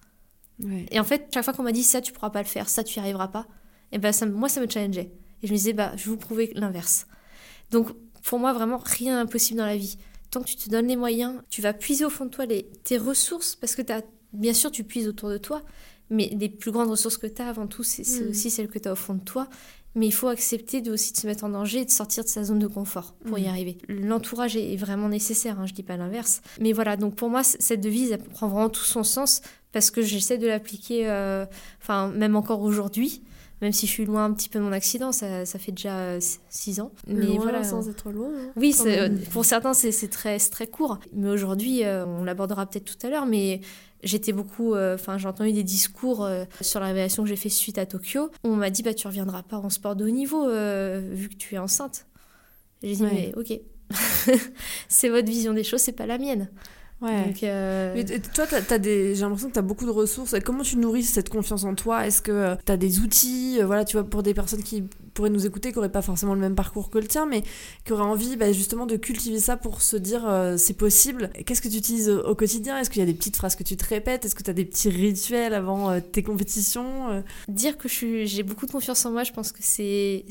Et 0.92 1.00
en 1.00 1.04
fait, 1.04 1.30
chaque 1.34 1.46
fois 1.46 1.54
qu'on 1.54 1.64
m'a 1.64 1.72
dit 1.72 1.84
ça, 1.84 2.02
tu 2.02 2.12
pourras 2.12 2.32
pas 2.32 2.42
le 2.42 2.48
faire, 2.48 2.68
ça, 2.68 2.84
tu 2.84 2.98
y 2.98 3.00
arriveras 3.00 3.30
pas, 3.30 3.48
et 3.92 3.98
ben 3.98 4.12
ça, 4.12 4.26
moi, 4.26 4.50
ça 4.50 4.60
me 4.60 4.70
challengeait. 4.70 5.12
Et 5.42 5.48
je 5.48 5.54
me 5.54 5.58
disais, 5.58 5.74
bah, 5.74 5.94
je 5.96 6.06
vais 6.06 6.12
vous 6.12 6.18
prouver 6.18 6.52
l'inverse. 6.54 7.08
Donc, 7.72 7.92
pour 8.24 8.40
moi, 8.40 8.52
vraiment, 8.52 8.78
rien 8.78 9.16
n'est 9.16 9.22
impossible 9.22 9.60
dans 9.60 9.66
la 9.66 9.78
vie. 9.78 9.98
Tant 10.32 10.42
que 10.42 10.48
tu 10.48 10.58
te 10.58 10.70
donnes 10.70 10.88
les 10.88 10.98
moyens, 10.98 11.42
tu 11.50 11.62
vas 11.62 11.74
puiser 11.74 12.04
au 12.04 12.10
fond 12.10 12.26
de 12.26 12.30
toi 12.30 12.46
les, 12.46 12.64
tes 12.84 12.98
ressources, 12.98 13.56
parce 13.56 13.74
que 13.76 13.90
as, 13.90 14.02
bien 14.34 14.54
sûr, 14.54 14.72
tu 14.72 14.84
puises 14.84 15.08
autour 15.08 15.30
de 15.30 15.38
toi, 15.38 15.62
mais 16.10 16.30
les 16.40 16.50
plus 16.50 16.72
grandes 16.72 16.90
ressources 16.90 17.18
que 17.18 17.28
tu 17.28 17.42
as 17.42 17.48
avant 17.48 17.68
tout, 17.68 17.84
c'est 17.84 18.04
mm. 18.04 18.30
aussi 18.30 18.50
celles 18.50 18.68
que 18.68 18.80
tu 18.80 18.88
as 18.88 18.94
au 18.94 18.98
fond 18.98 19.16
de 19.16 19.24
toi. 19.24 19.48
Mais 19.96 20.06
il 20.06 20.12
faut 20.12 20.28
accepter 20.28 20.82
de, 20.82 20.92
aussi 20.92 21.14
de 21.14 21.18
se 21.18 21.26
mettre 21.26 21.44
en 21.44 21.50
danger 21.50 21.80
et 21.80 21.86
de 21.86 21.90
sortir 21.90 22.24
de 22.24 22.30
sa 22.30 22.44
zone 22.44 22.60
de 22.60 22.68
confort 22.68 23.16
pour 23.26 23.40
y 23.40 23.46
mm. 23.46 23.50
arriver. 23.50 23.78
L'entourage 23.88 24.56
est 24.56 24.76
vraiment 24.76 25.10
nécessaire, 25.10 25.60
hein, 25.60 25.66
je 25.66 25.74
dis 25.74 25.84
pas 25.84 25.98
l'inverse. 25.98 26.42
Mais 26.60 26.74
voilà, 26.74 26.96
donc 26.96 27.16
pour 27.16 27.30
moi, 27.30 27.44
cette 27.44 27.82
devise, 27.82 28.12
elle 28.12 28.24
prend 28.24 28.48
vraiment 28.48 28.70
tout 28.70 28.84
son 28.84 29.04
sens 29.04 29.42
parce 29.72 29.92
que 29.92 30.02
j'essaie 30.02 30.38
de 30.38 30.48
l'appliquer, 30.48 31.10
euh, 31.10 31.46
enfin, 31.82 32.10
même 32.10 32.36
encore 32.36 32.62
aujourd'hui 32.62 33.22
même 33.62 33.72
si 33.72 33.88
je 33.88 33.92
suis 33.92 34.06
loin 34.06 34.26
un 34.26 34.34
petit 34.34 34.50
peu 34.50 34.60
de 34.60 34.64
mon 34.64 34.72
accident, 34.72 35.12
ça, 35.12 35.46
ça 35.46 35.60
fait 35.60 35.72
déjà 35.72 36.20
six 36.50 36.80
ans. 36.80 36.92
Mais 37.08 37.38
voilà, 37.38 37.64
sans 37.64 37.90
être 37.90 38.12
loin. 38.12 38.30
Hein, 38.30 38.52
oui, 38.56 38.76
pour 39.32 39.46
certains, 39.46 39.74
c'est 39.74 40.10
très, 40.10 40.38
très 40.40 40.68
court. 40.68 41.00
Mais 41.14 41.30
aujourd'hui, 41.30 41.84
euh, 41.84 42.06
on 42.06 42.24
l'abordera 42.24 42.66
peut-être 42.66 42.86
tout 42.86 43.06
à 43.06 43.10
l'heure, 43.10 43.26
mais 43.26 43.62
J'étais 44.02 44.32
beaucoup, 44.32 44.76
euh, 44.76 44.96
enfin, 44.96 45.18
j'ai 45.18 45.28
entendu 45.28 45.52
des 45.52 45.64
discours 45.64 46.24
euh, 46.24 46.46
sur 46.62 46.80
la 46.80 46.88
révélation 46.88 47.24
que 47.24 47.30
j'ai 47.30 47.36
fait 47.36 47.50
suite 47.50 47.78
à 47.78 47.86
Tokyo. 47.86 48.32
On 48.44 48.56
m'a 48.56 48.70
dit, 48.70 48.82
bah, 48.82 48.94
tu 48.94 49.08
reviendras 49.08 49.44
pas 49.44 49.58
en 49.58 49.70
sport 49.70 49.96
de 49.96 50.06
haut 50.06 50.10
niveau 50.10 50.48
euh, 50.48 51.02
vu 51.12 51.28
que 51.28 51.36
tu 51.36 51.56
es 51.56 51.58
enceinte. 51.58 52.06
J'ai 52.82 52.96
dit, 52.96 53.04
mais 53.04 53.34
ok, 53.36 53.60
c'est 54.88 55.10
votre 55.10 55.28
vision 55.28 55.54
des 55.54 55.66
choses, 55.66 55.82
c'est 55.82 55.92
pas 55.92 56.06
la 56.06 56.18
mienne. 56.18 56.50
Ouais. 57.02 57.34
Euh, 57.44 58.04
toi, 58.34 58.46
as, 58.52 58.78
des... 58.78 59.16
j'ai 59.16 59.22
l'impression 59.22 59.48
que 59.48 59.54
tu 59.54 59.60
as 59.60 59.64
beaucoup 59.64 59.86
de 59.86 59.92
ressources. 59.92 60.36
Comment 60.44 60.64
tu 60.64 60.78
nourris 60.78 61.04
cette 61.04 61.30
confiance 61.30 61.64
en 61.64 61.74
toi? 61.74 62.06
Est-ce 62.06 62.22
que 62.22 62.32
euh, 62.32 62.56
tu 62.66 62.72
as 62.72 62.78
des 62.78 63.00
outils 63.00 63.58
euh, 63.60 63.66
voilà, 63.66 63.86
tu 63.86 63.96
vois, 63.96 64.04
pour 64.04 64.22
des 64.22 64.34
personnes 64.34 64.64
qui 64.64 64.84
pourraient 65.14 65.30
nous 65.30 65.46
écouter, 65.46 65.70
qui 65.70 65.76
n'auraient 65.76 65.92
pas 65.92 66.02
forcément 66.02 66.34
le 66.34 66.42
même 66.42 66.56
parcours 66.56 66.90
que 66.90 66.98
le 66.98 67.08
tien, 67.08 67.26
mais 67.26 67.44
qui 67.86 67.94
auraient 67.94 68.04
envie 68.04 68.36
bah, 68.36 68.52
justement 68.52 68.86
de 68.86 68.98
cultiver 68.98 69.40
ça 69.40 69.56
pour 69.56 69.82
se 69.82 69.96
dire 69.96 70.30
c'est 70.58 70.76
possible? 70.78 71.30
Qu'est-ce 71.46 71.62
que 71.62 71.68
tu 71.68 71.78
utilises 71.78 72.10
au 72.10 72.36
quotidien? 72.36 72.78
Est-ce 72.78 72.90
qu'il 72.90 73.00
y 73.00 73.04
a 73.04 73.06
des 73.06 73.14
petites 73.14 73.36
phrases 73.36 73.56
que 73.56 73.64
tu 73.64 73.78
te 73.78 73.86
répètes? 73.86 74.26
Est-ce 74.26 74.36
que 74.36 74.44
tu 74.44 74.50
as 74.50 74.54
des 74.54 74.66
petits 74.66 74.90
rituels 74.90 75.54
avant 75.54 76.00
tes 76.00 76.24
compétitions 76.24 77.24
Dire 77.48 77.78
que 77.78 77.88
j'ai 77.90 78.44
beaucoup 78.44 78.66
de 78.66 78.72
confiance 78.72 79.06
en 79.06 79.12
moi, 79.12 79.24
je 79.24 79.32
pense 79.32 79.52
que 79.52 79.60
c'est 79.62 80.26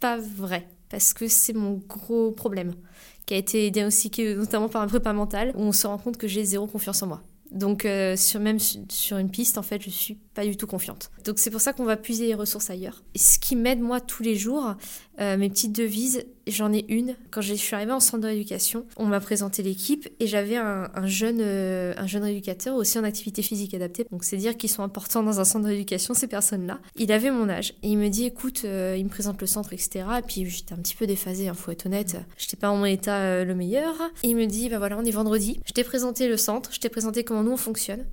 pas 0.00 0.16
vrai. 0.16 0.66
Parce 0.90 1.14
que 1.14 1.28
c'est 1.28 1.52
mon 1.52 1.80
gros 1.88 2.32
problème 2.32 2.74
qui 3.26 3.34
a 3.34 3.36
été 3.36 3.70
diagnostiqué 3.70 4.34
notamment 4.34 4.68
par 4.68 4.82
un 4.82 4.88
prépa 4.88 5.12
mental, 5.12 5.52
où 5.54 5.62
on 5.62 5.72
se 5.72 5.86
rend 5.86 5.98
compte 5.98 6.16
que 6.16 6.26
j'ai 6.26 6.44
zéro 6.44 6.66
confiance 6.66 7.02
en 7.02 7.06
moi. 7.06 7.22
Donc 7.50 7.84
euh, 7.84 8.16
sur, 8.16 8.40
même 8.40 8.58
sur 8.58 9.18
une 9.18 9.30
piste, 9.30 9.58
en 9.58 9.62
fait, 9.62 9.80
je 9.82 9.90
suis 9.90 10.14
pas 10.34 10.44
du 10.44 10.56
tout 10.56 10.66
confiante. 10.66 11.10
Donc 11.24 11.38
c'est 11.38 11.50
pour 11.50 11.60
ça 11.60 11.72
qu'on 11.72 11.84
va 11.84 11.96
puiser 11.96 12.26
les 12.26 12.34
ressources 12.34 12.70
ailleurs. 12.70 13.02
Et 13.14 13.18
ce 13.18 13.38
qui 13.38 13.56
m'aide 13.56 13.80
moi 13.80 14.00
tous 14.00 14.22
les 14.22 14.36
jours, 14.36 14.74
euh, 15.20 15.36
mes 15.36 15.50
petites 15.50 15.72
devises, 15.72 16.24
j'en 16.46 16.72
ai 16.72 16.84
une. 16.88 17.14
Quand 17.30 17.42
je 17.42 17.54
suis 17.54 17.74
arrivée 17.74 17.92
en 17.92 18.00
centre 18.00 18.26
d'éducation, 18.26 18.86
on 18.96 19.06
m'a 19.06 19.20
présenté 19.20 19.62
l'équipe 19.62 20.08
et 20.18 20.26
j'avais 20.26 20.56
un, 20.56 20.88
jeune, 21.04 21.40
euh, 21.40 21.92
un 21.96 22.06
jeune 22.06 22.24
éducateur 22.24 22.76
aussi 22.76 22.98
en 22.98 23.04
activité 23.04 23.42
physique 23.42 23.74
adaptée. 23.74 24.06
Donc 24.10 24.24
c'est 24.24 24.36
dire 24.36 24.56
qu'ils 24.56 24.70
sont 24.70 24.82
importants 24.82 25.22
dans 25.22 25.40
un 25.40 25.44
centre 25.44 25.66
d'éducation, 25.66 26.14
ces 26.14 26.26
personnes-là. 26.26 26.80
Il 26.96 27.12
avait 27.12 27.30
mon 27.30 27.48
âge 27.48 27.74
et 27.82 27.88
il 27.88 27.98
me 27.98 28.08
dit 28.08 28.24
écoute, 28.24 28.62
il 28.64 29.04
me 29.04 29.10
présente 29.10 29.40
le 29.40 29.46
centre, 29.46 29.72
etc. 29.72 30.04
Et 30.18 30.22
puis 30.22 30.48
j'étais 30.48 30.72
un 30.72 30.78
petit 30.78 30.96
peu 30.96 31.06
déphasée, 31.06 31.44
il 31.44 31.48
hein, 31.48 31.54
faut 31.54 31.70
être 31.70 31.86
honnête. 31.86 32.16
J'étais 32.38 32.56
pas 32.56 32.70
en 32.70 32.76
mon 32.76 32.86
état 32.86 33.44
le 33.44 33.54
meilleur. 33.54 33.94
Et 34.22 34.28
il 34.28 34.36
me 34.36 34.46
dit 34.46 34.68
bah 34.68 34.78
voilà, 34.78 34.96
on 34.98 35.04
est 35.04 35.10
vendredi. 35.10 35.60
Je 35.66 35.72
t'ai 35.72 35.84
présenté 35.84 36.28
le 36.28 36.36
centre, 36.36 36.72
je 36.72 36.80
t'ai 36.80 36.88
présenté 36.88 37.24
comment 37.24 37.42
nous 37.42 37.52
on 37.52 37.56
fonctionne. 37.56 38.06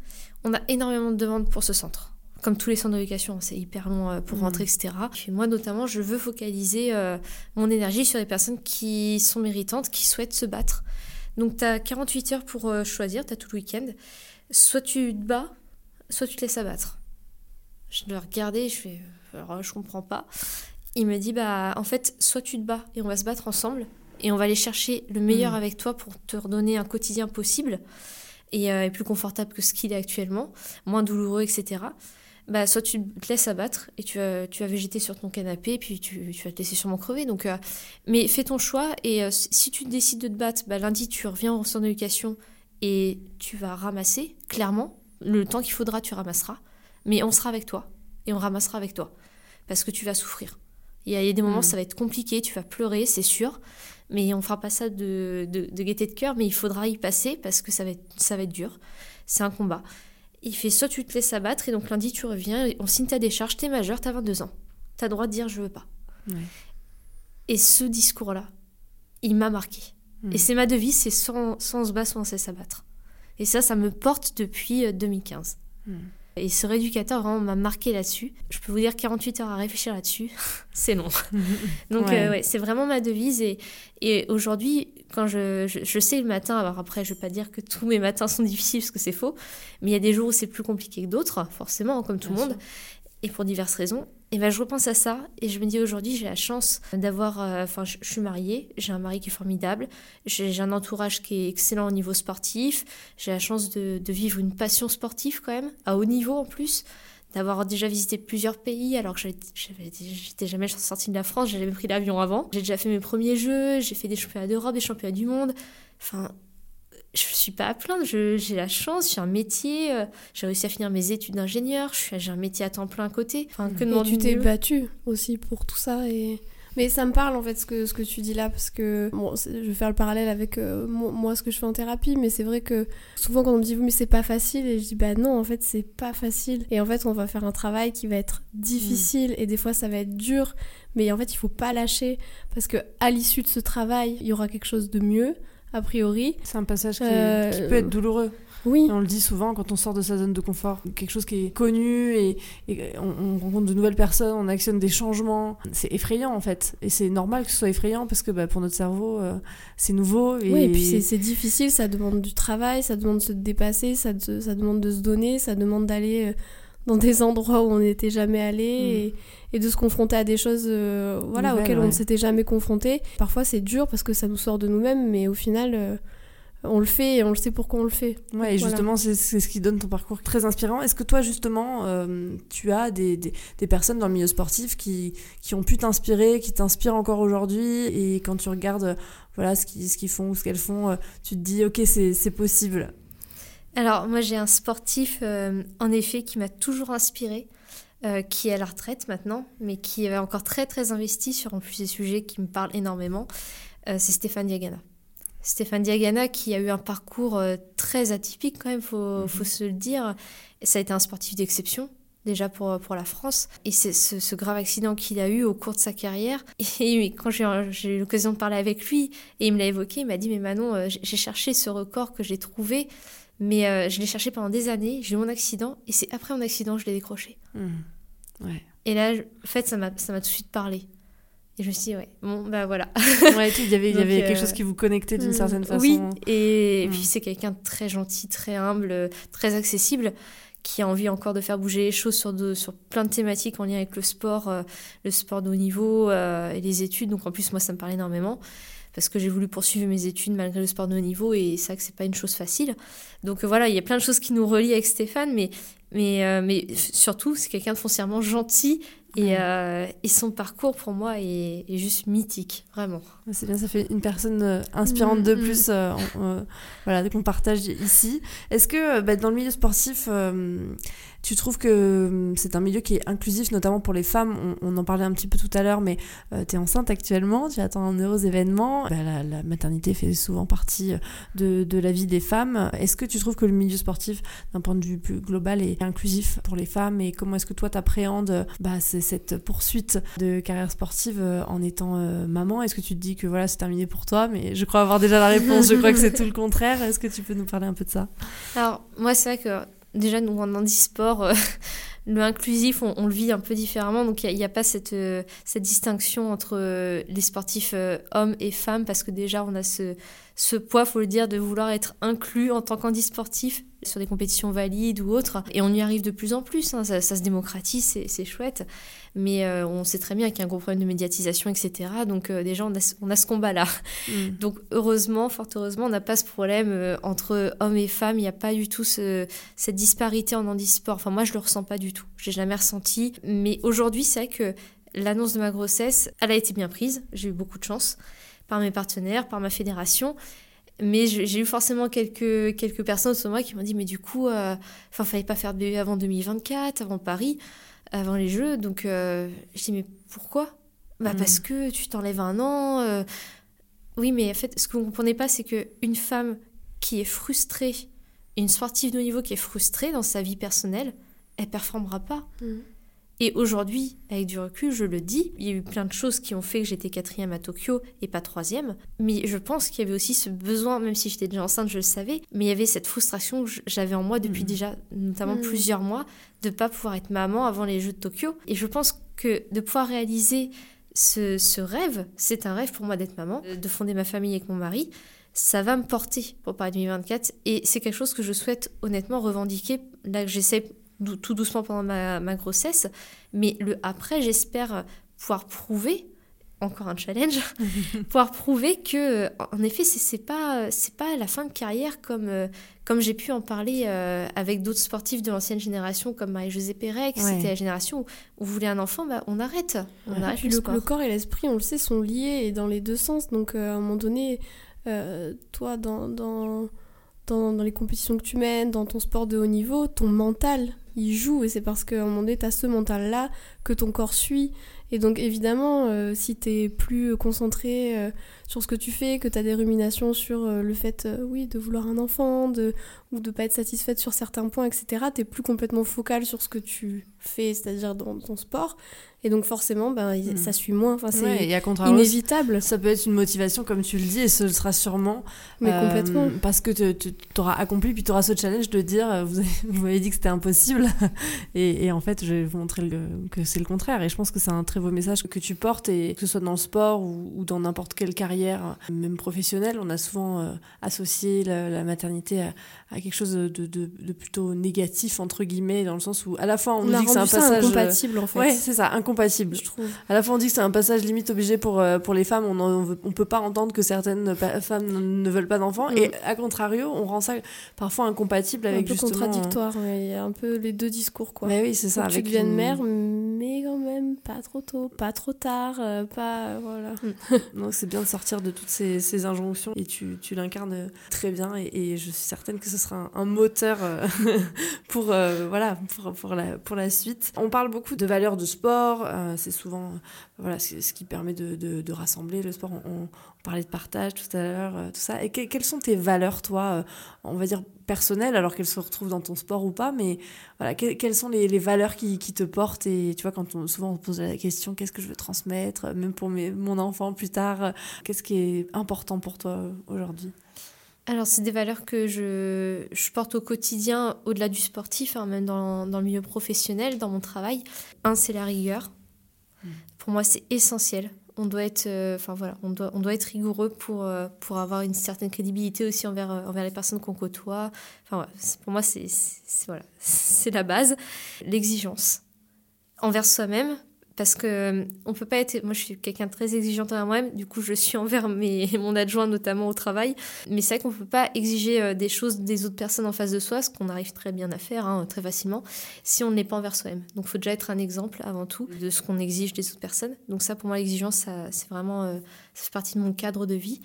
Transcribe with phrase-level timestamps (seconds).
[0.44, 2.17] On a énormément de demandes pour ce centre.
[2.42, 4.42] Comme tous les centres d'éducation, c'est hyper long euh, pour mmh.
[4.42, 4.94] rentrer, etc.
[5.28, 7.18] Et moi, notamment, je veux focaliser euh,
[7.56, 10.84] mon énergie sur les personnes qui sont méritantes, qui souhaitent se battre.
[11.38, 13.86] Donc, tu as 48 heures pour euh, choisir, tu as tout le week-end.
[14.52, 15.52] Soit tu te bats,
[16.10, 17.00] soit tu te laisses abattre.
[17.90, 19.02] Je le regardais, je fais,
[19.34, 20.28] alors je comprends pas.
[20.96, 23.48] Il me dit, bah, en fait, soit tu te bats et on va se battre
[23.48, 23.86] ensemble,
[24.22, 25.56] et on va aller chercher le meilleur mmh.
[25.56, 27.80] avec toi pour te redonner un quotidien possible
[28.54, 30.54] euh, et, plus confortable que ce qu'il est actuellement,
[30.86, 31.84] moins douloureux, etc.
[32.48, 35.74] Bah, soit tu te laisses abattre et tu vas, tu vas végéter sur ton canapé
[35.74, 37.26] et puis tu, tu vas te laisser sûrement crever.
[37.26, 37.58] Donc, euh,
[38.06, 41.28] mais fais ton choix et euh, si tu décides de te battre, bah, lundi tu
[41.28, 42.38] reviens en centre d'éducation
[42.82, 44.98] et tu vas ramasser, clairement.
[45.20, 46.60] Le temps qu'il faudra, tu ramasseras.
[47.06, 47.90] Mais on sera avec toi
[48.28, 49.14] et on ramassera avec toi
[49.68, 50.58] parce que tu vas souffrir.
[51.06, 51.64] Il y, a, des moments, mmh.
[51.64, 53.62] ça va être compliqué, tu vas pleurer, c'est sûr
[54.10, 57.36] mais on fera pas ça de, de, gaieté de cœur, mais il faudra y passer
[57.36, 58.80] parce que ça va être, ça va être dur.
[59.26, 59.84] C'est un combat.
[60.48, 63.20] Il fait soit tu te laisses abattre et donc lundi tu reviens, on signe ta
[63.20, 64.52] décharge, t'es majeur, t'as 22 ans.
[64.96, 65.86] T'as le droit de dire je veux pas.
[67.50, 68.48] Et ce discours-là,
[69.22, 69.82] il m'a marqué.
[70.24, 70.32] Hmm.
[70.32, 72.86] Et c'est ma devise, c'est sans, sans se battre, sans se s'abattre.
[73.40, 75.58] Et ça, ça me porte depuis 2015.
[75.90, 75.92] Euh,
[76.38, 78.34] et ce rééducateur vraiment m'a marqué là-dessus.
[78.50, 80.32] Je peux vous dire 48 heures à réfléchir là-dessus,
[80.74, 81.10] c'est long.
[81.92, 82.44] Donc euh, ouais.
[82.44, 83.42] c'est vraiment ma devise.
[83.42, 83.58] Et,
[84.02, 87.62] et aujourd'hui, quand je, je, sais le matin, alors après je vais pas dire que
[87.62, 89.36] tous mes matins sont difficiles parce que c'est faux,
[89.82, 92.30] mais il y a des jours où c'est plus compliqué que d'autres, forcément, comme tout
[92.34, 92.58] le monde
[93.24, 94.08] et pour diverses raisons.
[94.32, 97.40] Et ben je repense à ça et je me dis aujourd'hui j'ai la chance d'avoir,
[97.40, 99.88] euh, enfin je, suis mariée, j'ai un mari qui est formidable,
[100.26, 102.84] j'ai un entourage qui est excellent au niveau sportif,
[103.16, 106.44] j'ai la chance de, de, vivre une passion sportive quand même, à haut niveau en
[106.44, 106.84] plus,
[107.34, 111.72] d'avoir déjà visité plusieurs pays alors que j'étais jamais sortie de la France, j'ai jamais
[111.72, 112.50] pris l'avion avant.
[112.54, 115.54] J'ai déjà fait mes premiers jeux, j'ai fait des championnats d'Europe, des championnats du monde.
[116.02, 116.32] Enfin,
[117.14, 120.70] je suis pas à plaindre, j'ai la chance, j'ai un métier, euh, j'ai réussi à
[120.70, 123.48] finir mes études d'ingénieur, j'ai un métier à temps plein à côté.
[123.52, 126.40] Enfin, que et tu t'es battue aussi pour tout ça et
[126.78, 129.10] mais ça me parle en fait ce que, ce que tu dis là, parce que
[129.12, 132.16] bon, je vais faire le parallèle avec euh, moi ce que je fais en thérapie,
[132.16, 134.90] mais c'est vrai que souvent quand on me dit mais c'est pas facile, et je
[134.90, 136.66] dis bah non, en fait c'est pas facile.
[136.70, 139.74] Et en fait on va faire un travail qui va être difficile, et des fois
[139.74, 140.56] ça va être dur,
[140.96, 142.20] mais en fait il faut pas lâcher,
[142.54, 145.36] parce que à l'issue de ce travail, il y aura quelque chose de mieux,
[145.74, 146.38] a priori.
[146.44, 148.32] C'est un passage qui, euh, peut être douloureux.
[148.68, 148.88] Oui.
[148.92, 151.46] On le dit souvent quand on sort de sa zone de confort, quelque chose qui
[151.46, 152.38] est connu et,
[152.98, 155.58] on, rencontre de nouvelles personnes, on actionne des changements.
[155.72, 156.76] C'est effrayant en fait.
[156.82, 159.38] Et c'est normal que ce soit effrayant parce que bah, pour notre cerveau, euh,
[159.78, 160.38] c'est nouveau.
[160.40, 160.52] Et...
[160.52, 164.12] Oui, et puis c'est difficile, ça demande du travail, ça demande de se dépasser, ça,
[164.20, 166.34] ça demande de se donner, ça demande d'aller euh,
[166.86, 169.14] dans des endroits où on n'était jamais allé.
[169.14, 169.18] Mm.
[169.54, 173.02] Et, de se confronter à des choses euh, voilà, auxquelles on ne s'était jamais confronté.
[173.18, 176.00] Parfois c'est dur parce que ça nous sort de nous-mêmes, mais au final,
[176.68, 178.18] on le fait et on le sait pourquoi on le fait.
[178.34, 180.82] Ouais, et justement, c'est ce qui donne ton parcours très inspirant.
[180.82, 185.14] Est-ce que toi, justement, euh, tu as des, des, personnes dans le milieu sportif qui,
[185.42, 188.98] qui ont pu t'inspirer, qui t'inspirent encore aujourd'hui Et quand tu regardes
[189.36, 191.82] voilà, ce qu'ils ce qu'ils font ou ce qu'elles font, euh, tu te dis, ok,
[191.86, 192.94] c'est possible
[193.76, 197.48] Alors, moi, j'ai un sportif, euh, en effet, qui m'a toujours inspiré.
[198.30, 201.60] qui est à la retraite maintenant, mais qui est encore très très investi sur en
[201.60, 203.28] plus des sujets qui me parlent énormément,
[203.88, 204.78] c'est Stéphane Diagana.
[205.48, 209.28] Stéphane Diagana qui a eu un parcours euh, très atypique quand même, faut, mhm.
[209.30, 210.14] faut se le dire.
[210.62, 211.90] Ça a été un sportif d'exception
[212.26, 213.48] déjà pour, pour la France.
[213.64, 216.44] Et c'est ce, grave accident qu'il a eu au cours de sa carrière.
[216.82, 217.46] Et quand j'ai
[217.96, 220.40] eu l'occasion de parler avec lui, et il me l'a évoqué, il m'a dit, mais
[220.40, 222.90] Manon, euh, j'ai cherché ce record que j'ai trouvé,
[223.40, 226.34] mais euh, je l'ai cherché pendant des années, j'ai eu mon accident, et c'est après
[226.34, 227.38] mon accident que je l'ai décroché.
[227.54, 227.84] Mhm.
[228.42, 228.64] Ouais.
[228.84, 230.88] Et là, en fait, ça m'a tout de suite parlé.
[231.60, 232.88] Et je me suis dit, ouais, bon, bah voilà.
[233.36, 235.64] ouais, il y avait, il y avait quelque chose qui vous connectait d'une mm, certaine
[235.64, 235.82] façon.
[235.82, 236.92] Oui, et, mm.
[236.92, 240.14] puis c'est quelqu'un de très gentil, très humble, très accessible,
[240.62, 243.60] qui a envie encore de faire bouger les choses sur, de, sur plein de thématiques
[243.60, 244.64] en lien avec le sport, euh,
[245.06, 247.10] le sport de haut niveau euh, et les études.
[247.10, 248.40] Donc en plus, moi, ça me parle énormément
[248.94, 251.68] parce que j'ai voulu poursuivre mes études malgré le sport de haut niveau et c'est
[251.68, 252.76] vrai que c'est pas une chose facile.
[253.24, 255.52] Donc euh, voilà, il y a plein de choses qui nous relient avec Stéphane, mais,
[255.92, 258.82] mais, mais surtout, c'est quelqu'un de foncièrement gentil
[259.18, 263.02] euh, et, son parcours, pour moi, est, juste mythique, vraiment.
[263.32, 265.72] C'est bien, ça fait une personne euh, inspirante de mm, plus, mm.
[265.72, 266.44] euh,
[266.86, 268.22] voilà, qu'on partage ici.
[268.52, 270.08] Est-ce que bah, dans le milieu sportif,
[271.28, 274.56] tu trouves que c'est un milieu qui est inclusif, notamment pour les femmes?
[274.62, 275.98] On, en parlait un petit peu tout à l'heure, mais
[276.34, 278.84] euh, tu es enceinte actuellement, tu attends un heureux événement.
[278.84, 280.98] Bah, la, maternité fait souvent partie euh,
[281.36, 282.70] de, de la vie des femmes.
[282.80, 284.22] Est-ce que tu trouves que le milieu sportif,
[284.54, 287.02] d'un point de vue plus global, est inclusif pour les femmes?
[287.02, 291.96] Et comment est-ce que toi, t'appréhendes bah, cette poursuite de carrière sportive euh, en étant
[292.28, 294.28] maman Est-ce que tu te dis que voilà, c'est terminé pour toi?
[294.28, 295.70] Mais je crois avoir déjà la réponse.
[295.70, 296.82] je crois que c'est tout le contraire.
[296.82, 298.08] Est-ce que tu peux nous parler un peu de ça?
[298.56, 299.68] Alors, moi, c'est vrai que
[299.98, 301.34] déjà, nous, en handisport, euh,
[302.08, 304.06] le inclusif, on, le vit un peu différemment.
[304.06, 307.76] Donc, il n'y a, pas cette, euh, cette distinction entre euh, les sportifs
[308.12, 309.96] hommes et femmes, parce que déjà, on a ce,
[310.38, 314.52] ce poids, faut le dire, de vouloir être inclus en tant qu'handisportif sur des compétitions
[314.52, 315.44] valides ou autres.
[315.52, 316.84] Et on y arrive de plus en plus, hein.
[316.84, 318.66] ça, se démocratise, c'est chouette.
[319.16, 321.90] Mais euh, on sait très bien qu'il y a un gros problème de médiatisation, etc.
[322.08, 323.66] Donc euh, déjà, on a, on a ce combat-là.
[324.08, 324.38] Mm.
[324.40, 328.20] Donc heureusement, fort heureusement, on n'a pas ce problème euh, entre hommes et femmes.
[328.20, 330.96] Il n'y a pas du tout cette disparité en handisport.
[330.96, 331.97] Enfin, moi, je le ressens pas du tout.
[332.18, 333.14] Je l'ai jamais ressenti.
[333.24, 334.56] Mais aujourd'hui, c'est vrai que
[334.94, 337.04] l'annonce de ma grossesse, elle a été bien prise.
[337.14, 337.98] J'ai eu beaucoup de chance
[338.48, 340.16] par mes partenaires, par ma fédération.
[340.82, 343.98] Mais j'ai eu forcément quelques, quelques personnes autour de moi qui m'ont dit Mais du
[343.98, 344.56] coup, euh,
[344.92, 347.40] enfin, fallait pas faire de bébé avant 2024, avant Paris,
[347.92, 348.58] avant les Jeux.
[348.58, 350.56] Donc, euh, je dis Mais pourquoi?
[351.00, 351.18] Bah, hmm.
[351.18, 352.82] Parce que tu t'enlèves un an.
[352.82, 353.04] Euh.
[353.98, 356.38] Oui, mais en fait, ce que vous ne comprenez pas, c'est qu'une femme
[356.80, 357.76] qui est frustrée,
[358.38, 360.94] une sportive de haut niveau qui est frustrée dans sa vie personnelle,
[361.38, 362.28] elle performera pas.
[362.42, 362.60] Hmm.
[363.20, 366.20] Et aujourd'hui, avec du recul, je le dis, il y a eu plein de choses
[366.20, 368.76] qui ont fait que j'étais quatrième à Tokyo et pas troisième.
[369.00, 371.78] Mais je pense qu'il y avait aussi ce besoin, même si j'étais déjà enceinte, je
[371.78, 374.48] le savais, mais il y avait cette frustration que j'avais en moi depuis mmh.
[374.48, 375.42] déjà notamment mmh.
[375.42, 376.06] plusieurs mois
[376.44, 378.38] de pas pouvoir être maman avant les Jeux de Tokyo.
[378.46, 380.52] Et je pense que de pouvoir réaliser
[380.94, 384.48] ce, ce rêve, c'est un rêve pour moi d'être maman, de fonder ma famille avec
[384.48, 384.92] mon mari
[385.38, 389.22] ça va me porter pour Paris 2024 et c'est quelque chose que je souhaite honnêtement
[389.22, 390.32] revendiquer là que
[391.22, 392.88] tout doucement pendant ma, grossesse.
[393.34, 394.86] Mais le après, j'espère
[395.18, 396.08] pouvoir prouver
[396.60, 397.40] encore un challenge,
[398.10, 402.48] pouvoir prouver que, en effet, c'est pas c'est pas la fin de carrière comme euh,
[402.84, 407.16] comme j'ai pu en parler euh, avec d'autres sportifs de l'ancienne génération comme Marie-Josée Pérec.
[407.18, 408.06] C'était la génération
[408.38, 409.78] où, vous voulez un enfant, bah, on arrête.
[410.08, 412.82] On arrête le, le, corps et l'esprit, on le sait, sont liés et dans les
[412.82, 413.28] deux sens.
[413.28, 414.40] Donc, euh, à un moment donné,
[415.52, 416.70] toi, dans, dans
[417.28, 420.74] dans, dans les compétitions que tu mènes, dans ton sport de haut niveau, ton mental,
[420.98, 421.46] il joue.
[421.46, 423.30] Et c'est parce qu'à un moment donné, tu as ce mental-là
[423.64, 424.52] que ton corps suit.
[424.92, 428.12] Et donc évidemment, euh, si tu es plus concentré euh,
[428.48, 431.48] sur ce que tu fais, que tu as des ruminations sur euh, le fait oui,
[431.48, 432.74] de vouloir un enfant, de,
[433.12, 436.50] ou de pas être satisfaite sur certains points, etc., tu plus complètement focal sur ce
[436.50, 438.78] que tu fais, c'est-à-dire dans ton sport.
[439.24, 440.38] Et donc forcément, ben, hmm.
[440.38, 440.94] ça suit moins.
[440.94, 441.50] Enfin, c'est
[441.88, 442.62] inévitable.
[442.62, 445.24] Ça peut être une motivation, comme tu le dis, et ce sera sûrement.
[445.60, 446.30] Mais complètement.
[446.42, 450.00] Parce que tu auras accompli, puis tu auras ce challenge de dire, vous, vous m'avez
[450.00, 450.86] dit que c'était impossible.
[451.56, 453.00] et, et, en fait, je vais vous montrer le,
[453.32, 454.04] que c'est le contraire.
[454.04, 456.28] Et je pense que c'est un très beau message que tu portes, et que ce
[456.28, 458.37] soit dans le sport ou, dans n'importe quelle carrière,
[458.92, 462.42] même professionnelle, on a souvent euh, associé la, maternité
[462.92, 466.46] à, quelque chose de, de, de, plutôt négatif, entre guillemets, dans le sens où à
[466.46, 467.64] la fois on, dit que c'est un passage.
[467.64, 468.40] incompatible en fait.
[468.40, 469.56] Ouais, c'est ça, incompatible.
[469.56, 469.86] Je trouve.
[470.10, 472.24] À la fois on dit que c'est un passage limite obligé pour, euh, pour les
[472.24, 476.12] femmes, on, on, peut pas entendre que certaines femmes ne veulent pas d'enfants, et mm.
[476.26, 477.34] à contrario, on rend ça
[477.76, 479.12] parfois incompatible avec un peu justement.
[479.12, 481.48] contradictoire, il y a un peu les deux discours quoi.
[481.48, 482.04] Mais oui, c'est ça.
[482.04, 486.48] avec tu deviennes mère, mais quand même pas trop tôt, pas trop tard, euh, pas.
[486.48, 486.96] Euh, voilà.
[487.54, 491.98] Donc c'est bien de sortir de toutes ces, injonctions et tu, l'incarnes très bien et,
[491.98, 494.06] je suis certaine que ce sera un, moteur euh,
[494.90, 497.32] pour, voilà, pour, pour, la, suite.
[497.38, 499.94] On parle beaucoup de valeurs de sport, c'est souvent
[500.38, 502.72] voilà, ce, qui permet de rassembler le sport.
[502.86, 503.08] On,
[503.48, 505.24] parlait de partage tout à l'heure, tout ça.
[505.24, 506.84] Et quelles sont tes valeurs, toi,
[507.24, 510.20] on va dire personnelles, alors qu'elles se retrouvent dans ton sport ou pas, mais
[510.60, 513.66] voilà, quelles sont les, les valeurs qui, qui, te portent Et tu vois, quand on,
[513.68, 517.14] souvent on pose la question, qu'est-ce que je veux transmettre, même pour mes, mon enfant
[517.14, 520.34] plus tard, qu'est-ce qui est important pour toi aujourd'hui?
[521.06, 525.46] Alors, c'est des valeurs que je, je, porte au quotidien, au-delà du sportif, hein, même
[525.46, 527.64] dans, dans, le milieu professionnel, dans mon travail.
[528.04, 528.92] Un, c'est la rigueur.
[529.64, 529.70] Mmh.
[530.00, 533.26] Pour moi, c'est essentiel on doit être, euh, enfin voilà, on doit, on doit être
[533.26, 537.14] rigoureux pour, euh, pour avoir une certaine crédibilité aussi envers, euh, envers les personnes qu'on
[537.14, 537.72] côtoie.
[538.06, 538.28] Enfin
[538.64, 539.06] pour moi, c'est
[539.68, 540.96] voilà, c'est la base.
[541.46, 542.24] L'exigence
[543.00, 543.78] envers soi-même,
[544.18, 547.06] parce que euh, on peut pas être moi je suis quelqu'un de très exigeante envers
[547.06, 547.36] moi-même.
[547.36, 550.16] Du coup je suis envers mes, mon adjoint notamment au travail.
[550.50, 553.32] Mais c'est vrai qu'on peut pas exiger euh, des choses des autres personnes en face
[553.32, 555.64] de soi ce qu'on arrive très bien à faire hein, très facilement
[556.04, 557.04] si on n'est pas envers soi-même.
[557.16, 559.80] Donc il faut déjà être un exemple avant tout de ce qu'on exige des autres
[559.80, 560.16] personnes.
[560.28, 562.16] Donc ça pour moi l'exigence ça c'est vraiment euh,
[562.56, 563.82] ça fait partie de mon cadre de vie.